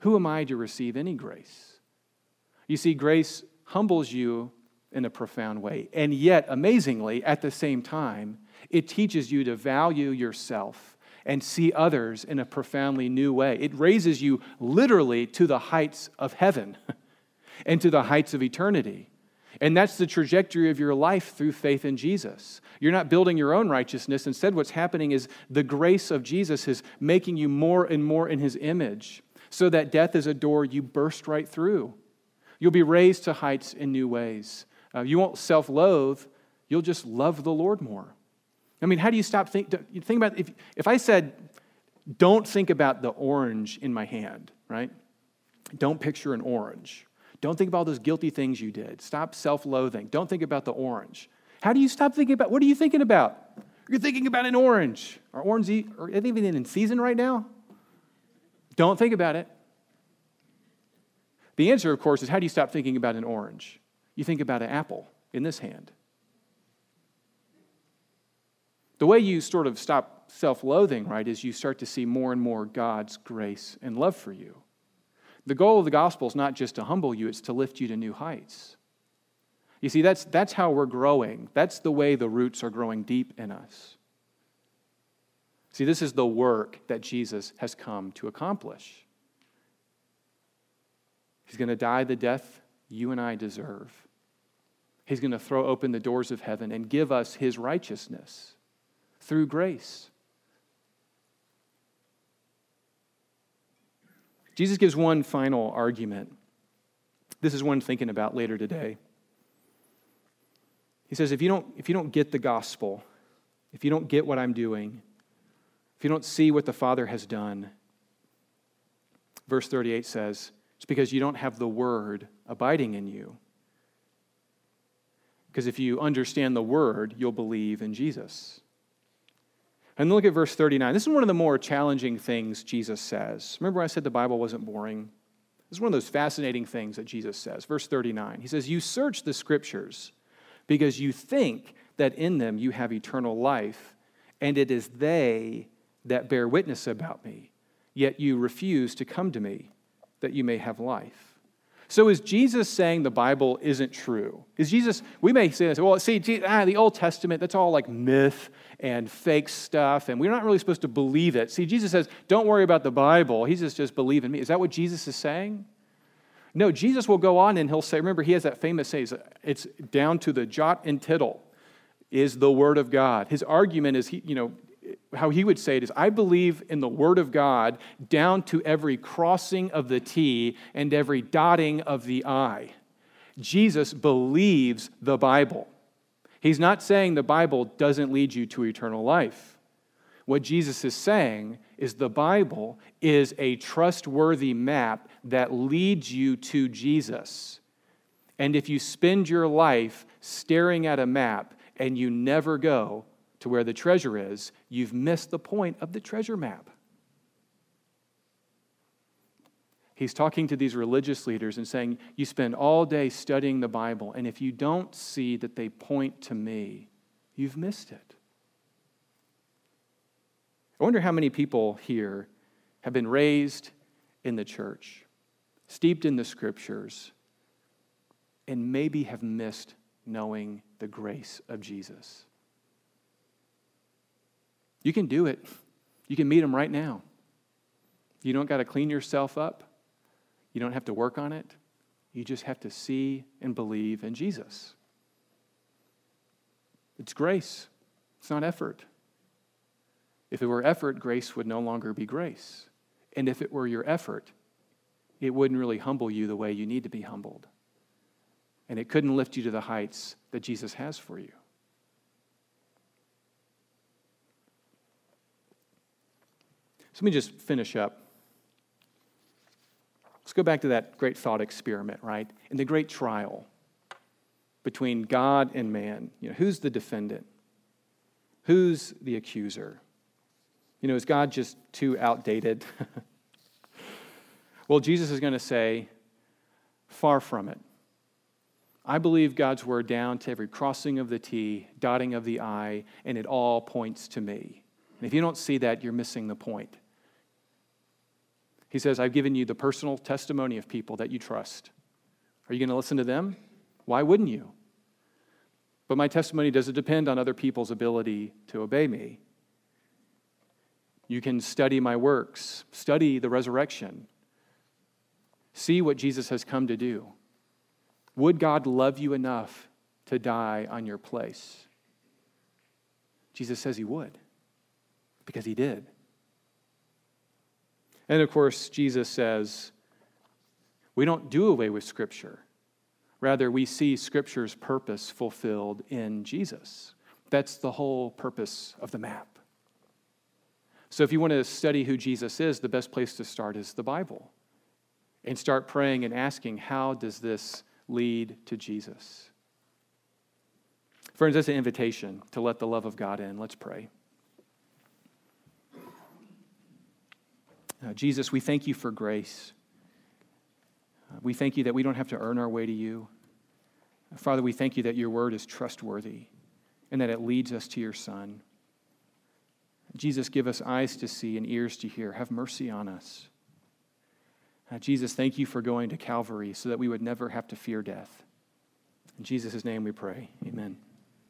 Who 0.00 0.14
am 0.14 0.26
I 0.26 0.44
to 0.44 0.56
receive 0.56 0.96
any 0.96 1.14
grace? 1.14 1.74
You 2.68 2.76
see, 2.76 2.94
grace 2.94 3.42
humbles 3.64 4.12
you 4.12 4.52
in 4.96 5.04
a 5.04 5.10
profound 5.10 5.62
way. 5.62 5.88
And 5.92 6.12
yet, 6.12 6.46
amazingly, 6.48 7.22
at 7.22 7.42
the 7.42 7.50
same 7.50 7.82
time, 7.82 8.38
it 8.70 8.88
teaches 8.88 9.30
you 9.30 9.44
to 9.44 9.54
value 9.54 10.10
yourself 10.10 10.96
and 11.26 11.42
see 11.42 11.72
others 11.72 12.24
in 12.24 12.38
a 12.38 12.46
profoundly 12.46 13.08
new 13.08 13.32
way. 13.32 13.58
It 13.60 13.74
raises 13.74 14.22
you 14.22 14.40
literally 14.58 15.26
to 15.28 15.46
the 15.46 15.58
heights 15.58 16.08
of 16.18 16.32
heaven 16.32 16.76
and 17.66 17.80
to 17.82 17.90
the 17.90 18.04
heights 18.04 18.32
of 18.32 18.42
eternity. 18.42 19.10
And 19.60 19.76
that's 19.76 19.98
the 19.98 20.06
trajectory 20.06 20.70
of 20.70 20.78
your 20.78 20.94
life 20.94 21.34
through 21.34 21.52
faith 21.52 21.84
in 21.84 21.96
Jesus. 21.96 22.60
You're 22.80 22.92
not 22.92 23.08
building 23.08 23.36
your 23.36 23.54
own 23.54 23.68
righteousness. 23.68 24.26
Instead, 24.26 24.54
what's 24.54 24.70
happening 24.70 25.12
is 25.12 25.28
the 25.48 25.62
grace 25.62 26.10
of 26.10 26.22
Jesus 26.22 26.68
is 26.68 26.82
making 27.00 27.36
you 27.36 27.48
more 27.48 27.84
and 27.84 28.04
more 28.04 28.28
in 28.28 28.38
his 28.38 28.56
image, 28.60 29.22
so 29.50 29.68
that 29.70 29.90
death 29.90 30.14
is 30.14 30.26
a 30.26 30.34
door 30.34 30.64
you 30.64 30.82
burst 30.82 31.26
right 31.26 31.48
through. 31.48 31.94
You'll 32.58 32.70
be 32.70 32.82
raised 32.82 33.24
to 33.24 33.32
heights 33.32 33.72
in 33.72 33.92
new 33.92 34.08
ways. 34.08 34.66
Uh, 34.94 35.02
you 35.02 35.18
won't 35.18 35.38
self 35.38 35.68
loathe, 35.68 36.20
you'll 36.68 36.82
just 36.82 37.04
love 37.06 37.44
the 37.44 37.52
Lord 37.52 37.80
more. 37.80 38.14
I 38.82 38.86
mean, 38.86 38.98
how 38.98 39.10
do 39.10 39.16
you 39.16 39.22
stop 39.22 39.48
think, 39.48 39.70
think 39.70 40.16
about 40.18 40.38
if, 40.38 40.50
if 40.76 40.86
I 40.86 40.96
said, 40.96 41.32
don't 42.18 42.46
think 42.46 42.70
about 42.70 43.02
the 43.02 43.08
orange 43.08 43.78
in 43.78 43.92
my 43.92 44.04
hand, 44.04 44.52
right? 44.68 44.90
Don't 45.76 46.00
picture 46.00 46.34
an 46.34 46.40
orange. 46.40 47.06
Don't 47.40 47.56
think 47.56 47.68
about 47.68 47.78
all 47.78 47.84
those 47.84 47.98
guilty 47.98 48.30
things 48.30 48.60
you 48.60 48.70
did. 48.70 49.00
Stop 49.00 49.34
self 49.34 49.66
loathing. 49.66 50.06
Don't 50.08 50.28
think 50.28 50.42
about 50.42 50.64
the 50.64 50.72
orange. 50.72 51.28
How 51.62 51.72
do 51.72 51.80
you 51.80 51.88
stop 51.88 52.14
thinking 52.14 52.34
about 52.34 52.50
what 52.50 52.62
are 52.62 52.66
you 52.66 52.74
thinking 52.74 53.02
about? 53.02 53.38
You're 53.88 54.00
thinking 54.00 54.26
about 54.26 54.46
an 54.46 54.54
orange. 54.54 55.18
Are 55.32 55.42
orange 55.42 55.70
are 55.98 56.10
they 56.10 56.28
even 56.28 56.44
in 56.44 56.64
season 56.64 57.00
right 57.00 57.16
now? 57.16 57.46
Don't 58.74 58.98
think 58.98 59.14
about 59.14 59.36
it. 59.36 59.48
The 61.56 61.72
answer, 61.72 61.92
of 61.92 62.00
course, 62.00 62.22
is 62.22 62.28
how 62.28 62.38
do 62.38 62.44
you 62.44 62.50
stop 62.50 62.70
thinking 62.70 62.96
about 62.96 63.16
an 63.16 63.24
orange? 63.24 63.80
You 64.16 64.24
think 64.24 64.40
about 64.40 64.62
an 64.62 64.70
apple 64.70 65.08
in 65.32 65.44
this 65.44 65.60
hand. 65.60 65.92
The 68.98 69.06
way 69.06 69.18
you 69.18 69.40
sort 69.40 69.66
of 69.66 69.78
stop 69.78 70.30
self 70.30 70.64
loathing, 70.64 71.06
right, 71.06 71.28
is 71.28 71.44
you 71.44 71.52
start 71.52 71.78
to 71.78 71.86
see 71.86 72.04
more 72.04 72.32
and 72.32 72.40
more 72.40 72.64
God's 72.64 73.18
grace 73.18 73.78
and 73.82 73.96
love 73.96 74.16
for 74.16 74.32
you. 74.32 74.62
The 75.44 75.54
goal 75.54 75.78
of 75.78 75.84
the 75.84 75.90
gospel 75.90 76.26
is 76.26 76.34
not 76.34 76.54
just 76.54 76.74
to 76.74 76.84
humble 76.84 77.14
you, 77.14 77.28
it's 77.28 77.42
to 77.42 77.52
lift 77.52 77.78
you 77.78 77.86
to 77.88 77.96
new 77.96 78.12
heights. 78.12 78.76
You 79.80 79.90
see, 79.90 80.02
that's, 80.02 80.24
that's 80.24 80.54
how 80.54 80.70
we're 80.70 80.86
growing. 80.86 81.48
That's 81.54 81.78
the 81.78 81.92
way 81.92 82.16
the 82.16 82.28
roots 82.28 82.64
are 82.64 82.70
growing 82.70 83.02
deep 83.02 83.34
in 83.38 83.52
us. 83.52 83.96
See, 85.70 85.84
this 85.84 86.00
is 86.00 86.14
the 86.14 86.26
work 86.26 86.80
that 86.88 87.02
Jesus 87.02 87.52
has 87.58 87.74
come 87.74 88.10
to 88.12 88.28
accomplish. 88.28 89.06
He's 91.44 91.58
going 91.58 91.68
to 91.68 91.76
die 91.76 92.04
the 92.04 92.16
death 92.16 92.62
you 92.88 93.12
and 93.12 93.20
I 93.20 93.36
deserve. 93.36 93.92
He's 95.06 95.20
going 95.20 95.30
to 95.30 95.38
throw 95.38 95.66
open 95.66 95.92
the 95.92 96.00
doors 96.00 96.32
of 96.32 96.40
heaven 96.40 96.72
and 96.72 96.88
give 96.88 97.10
us 97.10 97.34
his 97.34 97.56
righteousness 97.56 98.54
through 99.20 99.46
grace. 99.46 100.10
Jesus 104.56 104.78
gives 104.78 104.96
one 104.96 105.22
final 105.22 105.70
argument. 105.70 106.34
This 107.40 107.54
is 107.54 107.62
one 107.62 107.80
thinking 107.80 108.10
about 108.10 108.34
later 108.34 108.58
today. 108.58 108.96
He 111.08 111.14
says, 111.14 111.30
if 111.30 111.40
you, 111.40 111.48
don't, 111.48 111.66
if 111.76 111.88
you 111.88 111.94
don't 111.94 112.10
get 112.10 112.32
the 112.32 112.38
gospel, 112.40 113.04
if 113.72 113.84
you 113.84 113.90
don't 113.90 114.08
get 114.08 114.26
what 114.26 114.40
I'm 114.40 114.54
doing, 114.54 115.02
if 115.98 116.04
you 116.04 116.10
don't 116.10 116.24
see 116.24 116.50
what 116.50 116.66
the 116.66 116.72
Father 116.72 117.06
has 117.06 117.26
done, 117.26 117.70
verse 119.46 119.68
38 119.68 120.04
says, 120.04 120.50
it's 120.78 120.84
because 120.84 121.12
you 121.12 121.20
don't 121.20 121.36
have 121.36 121.58
the 121.58 121.68
word 121.68 122.26
abiding 122.48 122.94
in 122.94 123.06
you. 123.06 123.36
Because 125.56 125.66
if 125.66 125.78
you 125.78 125.98
understand 126.02 126.54
the 126.54 126.62
word, 126.62 127.14
you'll 127.16 127.32
believe 127.32 127.80
in 127.80 127.94
Jesus. 127.94 128.60
And 129.96 130.10
look 130.10 130.26
at 130.26 130.34
verse 130.34 130.54
39. 130.54 130.92
This 130.92 131.04
is 131.04 131.08
one 131.08 131.22
of 131.22 131.28
the 131.28 131.32
more 131.32 131.56
challenging 131.56 132.18
things 132.18 132.62
Jesus 132.62 133.00
says. 133.00 133.56
Remember, 133.58 133.80
I 133.80 133.86
said 133.86 134.04
the 134.04 134.10
Bible 134.10 134.38
wasn't 134.38 134.66
boring? 134.66 135.08
This 135.70 135.78
is 135.78 135.80
one 135.80 135.86
of 135.86 135.92
those 135.94 136.10
fascinating 136.10 136.66
things 136.66 136.96
that 136.96 137.06
Jesus 137.06 137.38
says. 137.38 137.64
Verse 137.64 137.86
39. 137.86 138.42
He 138.42 138.48
says, 138.48 138.68
You 138.68 138.80
search 138.80 139.22
the 139.22 139.32
scriptures 139.32 140.12
because 140.66 141.00
you 141.00 141.10
think 141.10 141.74
that 141.96 142.14
in 142.16 142.36
them 142.36 142.58
you 142.58 142.70
have 142.72 142.92
eternal 142.92 143.40
life, 143.40 143.96
and 144.42 144.58
it 144.58 144.70
is 144.70 144.88
they 144.88 145.68
that 146.04 146.28
bear 146.28 146.46
witness 146.46 146.86
about 146.86 147.24
me. 147.24 147.50
Yet 147.94 148.20
you 148.20 148.36
refuse 148.36 148.94
to 148.96 149.06
come 149.06 149.32
to 149.32 149.40
me 149.40 149.72
that 150.20 150.34
you 150.34 150.44
may 150.44 150.58
have 150.58 150.80
life. 150.80 151.35
So 151.88 152.08
is 152.08 152.20
Jesus 152.20 152.68
saying 152.68 153.04
the 153.04 153.10
Bible 153.10 153.58
isn't 153.62 153.92
true? 153.92 154.44
Is 154.56 154.70
Jesus, 154.70 155.02
we 155.20 155.32
may 155.32 155.50
say 155.50 155.68
this, 155.68 155.78
well, 155.78 155.98
see, 156.00 156.42
ah, 156.44 156.64
the 156.64 156.76
Old 156.76 156.94
Testament, 156.94 157.40
that's 157.40 157.54
all 157.54 157.70
like 157.70 157.88
myth 157.88 158.50
and 158.80 159.10
fake 159.10 159.48
stuff, 159.48 160.08
and 160.08 160.20
we're 160.20 160.30
not 160.30 160.44
really 160.44 160.58
supposed 160.58 160.82
to 160.82 160.88
believe 160.88 161.36
it. 161.36 161.50
See, 161.50 161.64
Jesus 161.64 161.92
says, 161.92 162.08
don't 162.28 162.46
worry 162.46 162.64
about 162.64 162.82
the 162.82 162.90
Bible. 162.90 163.44
He's 163.44 163.60
just, 163.60 163.76
just 163.76 163.94
believe 163.94 164.24
in 164.24 164.32
me. 164.32 164.40
Is 164.40 164.48
that 164.48 164.58
what 164.58 164.70
Jesus 164.70 165.06
is 165.06 165.16
saying? 165.16 165.64
No, 166.54 166.72
Jesus 166.72 167.06
will 167.08 167.18
go 167.18 167.38
on 167.38 167.58
and 167.58 167.68
he'll 167.68 167.82
say, 167.82 167.98
remember, 167.98 168.22
he 168.22 168.32
has 168.32 168.42
that 168.42 168.58
famous 168.60 168.88
saying, 168.88 169.08
it's 169.42 169.66
down 169.90 170.18
to 170.20 170.32
the 170.32 170.46
jot 170.46 170.82
and 170.84 171.00
tittle 171.00 171.42
is 172.10 172.38
the 172.38 172.50
Word 172.50 172.78
of 172.78 172.90
God. 172.90 173.28
His 173.28 173.42
argument 173.42 173.96
is, 173.96 174.08
he, 174.08 174.22
you 174.24 174.34
know, 174.34 174.52
how 175.14 175.30
he 175.30 175.44
would 175.44 175.58
say 175.58 175.76
it 175.76 175.82
is 175.82 175.92
I 175.96 176.10
believe 176.10 176.62
in 176.68 176.80
the 176.80 176.88
Word 176.88 177.18
of 177.18 177.30
God 177.30 177.78
down 178.08 178.42
to 178.44 178.62
every 178.62 178.96
crossing 178.96 179.70
of 179.72 179.88
the 179.88 180.00
T 180.00 180.56
and 180.74 180.92
every 180.92 181.22
dotting 181.22 181.80
of 181.82 182.04
the 182.04 182.24
I. 182.24 182.70
Jesus 183.38 183.92
believes 183.92 184.90
the 185.02 185.18
Bible. 185.18 185.68
He's 186.40 186.60
not 186.60 186.82
saying 186.82 187.14
the 187.14 187.22
Bible 187.22 187.64
doesn't 187.64 188.12
lead 188.12 188.34
you 188.34 188.46
to 188.46 188.64
eternal 188.64 189.02
life. 189.02 189.58
What 190.26 190.42
Jesus 190.42 190.84
is 190.84 190.94
saying 190.94 191.58
is 191.78 191.94
the 191.94 192.08
Bible 192.08 192.78
is 193.00 193.34
a 193.38 193.56
trustworthy 193.56 194.54
map 194.54 195.08
that 195.24 195.52
leads 195.52 196.12
you 196.12 196.36
to 196.36 196.68
Jesus. 196.68 197.60
And 198.38 198.56
if 198.56 198.68
you 198.68 198.78
spend 198.78 199.28
your 199.28 199.46
life 199.46 200.04
staring 200.20 200.86
at 200.86 200.98
a 200.98 201.06
map 201.06 201.54
and 201.76 201.96
you 201.96 202.10
never 202.10 202.58
go, 202.58 203.04
to 203.46 203.50
where 203.50 203.62
the 203.62 203.72
treasure 203.72 204.18
is, 204.18 204.50
you've 204.68 204.92
missed 204.92 205.30
the 205.30 205.38
point 205.38 205.76
of 205.80 205.92
the 205.92 206.00
treasure 206.00 206.36
map. 206.36 206.68
He's 209.94 210.12
talking 210.12 210.48
to 210.48 210.56
these 210.56 210.74
religious 210.74 211.28
leaders 211.28 211.56
and 211.56 211.66
saying, 211.66 211.98
You 212.16 212.24
spend 212.24 212.56
all 212.56 212.84
day 212.84 213.08
studying 213.08 213.60
the 213.60 213.68
Bible, 213.68 214.12
and 214.14 214.26
if 214.26 214.40
you 214.40 214.50
don't 214.50 214.92
see 214.92 215.36
that 215.36 215.54
they 215.54 215.68
point 215.68 216.20
to 216.22 216.34
me, 216.34 216.90
you've 217.36 217.56
missed 217.56 217.92
it. 217.92 218.16
I 220.80 220.82
wonder 220.82 221.00
how 221.00 221.12
many 221.12 221.30
people 221.30 221.74
here 221.74 222.26
have 222.80 222.92
been 222.92 223.06
raised 223.06 223.70
in 224.24 224.34
the 224.34 224.44
church, 224.44 225.06
steeped 225.68 226.04
in 226.04 226.16
the 226.16 226.24
scriptures, 226.24 227.12
and 228.48 228.72
maybe 228.72 229.04
have 229.04 229.22
missed 229.22 229.74
knowing 230.04 230.62
the 230.80 230.88
grace 230.88 231.40
of 231.48 231.60
Jesus. 231.60 232.26
You 234.86 234.92
can 234.92 235.06
do 235.06 235.26
it. 235.26 235.44
You 236.06 236.14
can 236.14 236.28
meet 236.28 236.42
them 236.42 236.54
right 236.54 236.70
now. 236.70 237.02
You 238.22 238.32
don't 238.32 238.46
got 238.46 238.58
to 238.58 238.64
clean 238.64 238.88
yourself 238.88 239.36
up. 239.36 239.64
You 240.52 240.60
don't 240.60 240.74
have 240.74 240.84
to 240.84 240.94
work 240.94 241.18
on 241.18 241.32
it. 241.32 241.56
You 242.12 242.22
just 242.22 242.44
have 242.44 242.60
to 242.60 242.70
see 242.70 243.24
and 243.42 243.52
believe 243.52 244.04
in 244.04 244.14
Jesus. 244.14 244.74
It's 247.00 247.12
grace, 247.12 247.66
it's 248.20 248.30
not 248.30 248.44
effort. 248.44 248.84
If 250.30 250.40
it 250.40 250.46
were 250.46 250.64
effort, 250.64 251.00
grace 251.00 251.34
would 251.34 251.48
no 251.48 251.58
longer 251.58 251.92
be 251.92 252.06
grace. 252.06 252.68
And 253.16 253.28
if 253.28 253.42
it 253.42 253.50
were 253.50 253.66
your 253.66 253.82
effort, 253.90 254.30
it 255.20 255.30
wouldn't 255.30 255.58
really 255.58 255.78
humble 255.78 256.12
you 256.12 256.28
the 256.28 256.36
way 256.36 256.52
you 256.52 256.64
need 256.64 256.84
to 256.84 256.88
be 256.88 257.00
humbled. 257.00 257.48
And 258.68 258.78
it 258.78 258.88
couldn't 258.88 259.16
lift 259.16 259.36
you 259.36 259.42
to 259.42 259.50
the 259.50 259.62
heights 259.62 260.14
that 260.30 260.44
Jesus 260.44 260.74
has 260.74 260.96
for 260.96 261.18
you. 261.18 261.32
So 266.96 267.00
let 267.00 267.04
me 267.04 267.10
just 267.10 267.32
finish 267.32 267.76
up. 267.76 268.06
Let's 270.24 270.32
go 270.32 270.42
back 270.42 270.62
to 270.62 270.68
that 270.68 270.96
great 270.96 271.18
thought 271.18 271.42
experiment, 271.42 272.00
right? 272.02 272.26
In 272.50 272.56
the 272.56 272.64
great 272.64 272.88
trial 272.88 273.46
between 274.62 275.02
God 275.02 275.50
and 275.52 275.70
man, 275.70 276.10
you 276.20 276.30
know, 276.30 276.34
who's 276.34 276.60
the 276.60 276.70
defendant? 276.70 277.26
Who's 278.44 278.94
the 279.02 279.16
accuser? 279.16 279.82
You 280.80 280.88
know, 280.88 280.94
is 280.94 281.04
God 281.04 281.30
just 281.30 281.58
too 281.70 281.98
outdated? 281.98 282.64
well, 284.68 284.80
Jesus 284.80 285.10
is 285.10 285.20
going 285.20 285.34
to 285.34 285.38
say, 285.38 285.90
far 286.88 287.20
from 287.20 287.50
it. 287.50 287.60
I 288.86 288.96
believe 288.96 289.34
God's 289.34 289.66
word 289.66 289.86
down 289.86 290.16
to 290.20 290.30
every 290.30 290.48
crossing 290.48 290.98
of 290.98 291.10
the 291.10 291.18
T, 291.18 291.68
dotting 291.78 292.14
of 292.14 292.24
the 292.24 292.40
I, 292.40 292.84
and 293.04 293.18
it 293.18 293.26
all 293.26 293.60
points 293.60 294.08
to 294.08 294.22
me. 294.22 294.62
And 294.98 295.06
if 295.06 295.12
you 295.12 295.20
don't 295.20 295.36
see 295.36 295.58
that, 295.58 295.84
you're 295.84 295.92
missing 295.92 296.26
the 296.26 296.34
point. 296.34 296.78
He 298.76 298.80
says, 298.80 299.00
I've 299.00 299.14
given 299.14 299.34
you 299.34 299.46
the 299.46 299.54
personal 299.54 299.96
testimony 299.96 300.58
of 300.58 300.68
people 300.68 300.96
that 300.96 301.10
you 301.10 301.18
trust. 301.18 301.70
Are 302.46 302.52
you 302.52 302.58
going 302.58 302.68
to 302.68 302.76
listen 302.76 302.98
to 302.98 303.04
them? 303.04 303.34
Why 303.86 304.02
wouldn't 304.02 304.28
you? 304.28 304.52
But 305.88 305.96
my 305.96 306.08
testimony 306.08 306.50
doesn't 306.50 306.74
depend 306.74 307.08
on 307.08 307.18
other 307.18 307.32
people's 307.32 307.70
ability 307.70 308.34
to 308.48 308.60
obey 308.60 308.86
me. 308.86 309.18
You 311.08 311.22
can 311.22 311.40
study 311.40 311.80
my 311.80 311.96
works, 311.96 312.66
study 312.70 313.18
the 313.18 313.30
resurrection, 313.30 314.08
see 315.54 315.80
what 315.80 315.96
Jesus 315.96 316.28
has 316.28 316.44
come 316.44 316.66
to 316.66 316.76
do. 316.76 317.06
Would 318.14 318.38
God 318.38 318.66
love 318.66 318.98
you 318.98 319.14
enough 319.14 319.70
to 320.04 320.18
die 320.18 320.66
on 320.70 320.84
your 320.84 320.98
place? 320.98 321.66
Jesus 323.32 323.58
says 323.58 323.78
he 323.78 323.84
would, 323.84 324.18
because 325.24 325.46
he 325.46 325.54
did. 325.54 325.86
And 328.08 328.22
of 328.22 328.30
course, 328.30 328.68
Jesus 328.68 329.08
says, 329.08 329.72
we 330.94 331.04
don't 331.04 331.30
do 331.30 331.48
away 331.48 331.70
with 331.70 331.84
Scripture. 331.84 332.40
Rather, 333.20 333.50
we 333.50 333.64
see 333.64 333.96
Scripture's 333.96 334.54
purpose 334.54 335.10
fulfilled 335.10 335.82
in 335.88 336.24
Jesus. 336.24 336.94
That's 337.30 337.56
the 337.56 337.72
whole 337.72 338.10
purpose 338.10 338.74
of 338.80 338.90
the 338.90 338.98
map. 338.98 339.38
So, 340.90 341.02
if 341.02 341.12
you 341.12 341.20
want 341.20 341.32
to 341.32 341.44
study 341.44 341.84
who 341.84 341.96
Jesus 341.96 342.40
is, 342.40 342.60
the 342.60 342.68
best 342.68 342.92
place 342.92 343.14
to 343.14 343.24
start 343.24 343.56
is 343.56 343.72
the 343.74 343.82
Bible. 343.82 344.30
And 345.24 345.36
start 345.36 345.66
praying 345.66 346.04
and 346.04 346.14
asking, 346.14 346.58
how 346.58 346.94
does 346.94 347.18
this 347.18 347.64
lead 347.88 348.36
to 348.46 348.56
Jesus? 348.56 349.30
Friends, 351.14 351.34
that's 351.34 351.48
an 351.48 351.56
invitation 351.56 352.22
to 352.30 352.40
let 352.40 352.58
the 352.58 352.66
love 352.66 352.86
of 352.86 352.94
God 352.94 353.18
in. 353.18 353.38
Let's 353.38 353.56
pray. 353.56 353.88
Uh, 357.86 357.92
Jesus, 357.92 358.32
we 358.32 358.40
thank 358.40 358.66
you 358.66 358.74
for 358.74 358.90
grace. 358.90 359.52
Uh, 361.12 361.18
we 361.22 361.34
thank 361.34 361.56
you 361.56 361.64
that 361.64 361.74
we 361.74 361.82
don't 361.82 361.94
have 361.94 362.08
to 362.08 362.18
earn 362.18 362.38
our 362.38 362.48
way 362.48 362.66
to 362.66 362.72
you. 362.72 363.08
Father, 364.16 364.42
we 364.42 364.52
thank 364.52 364.76
you 364.76 364.84
that 364.84 364.96
your 364.96 365.10
word 365.10 365.34
is 365.34 365.46
trustworthy 365.46 366.26
and 366.90 367.00
that 367.00 367.10
it 367.10 367.20
leads 367.20 367.52
us 367.52 367.68
to 367.68 367.80
your 367.80 367.92
Son. 367.92 368.40
Jesus, 369.96 370.28
give 370.28 370.46
us 370.46 370.62
eyes 370.62 370.96
to 370.96 371.08
see 371.08 371.36
and 371.36 371.48
ears 371.48 371.76
to 371.78 371.88
hear. 371.88 372.12
Have 372.12 372.30
mercy 372.30 372.70
on 372.70 372.88
us. 372.88 373.28
Uh, 374.70 374.78
Jesus, 374.78 375.14
thank 375.14 375.38
you 375.38 375.46
for 375.46 375.62
going 375.62 375.90
to 375.90 375.96
Calvary 375.96 376.52
so 376.52 376.68
that 376.68 376.78
we 376.78 376.88
would 376.88 377.02
never 377.02 377.28
have 377.28 377.46
to 377.48 377.56
fear 377.56 377.82
death. 377.82 378.24
In 379.18 379.24
Jesus' 379.24 379.64
name 379.64 379.84
we 379.84 379.92
pray. 379.92 380.30
Amen. 380.46 380.76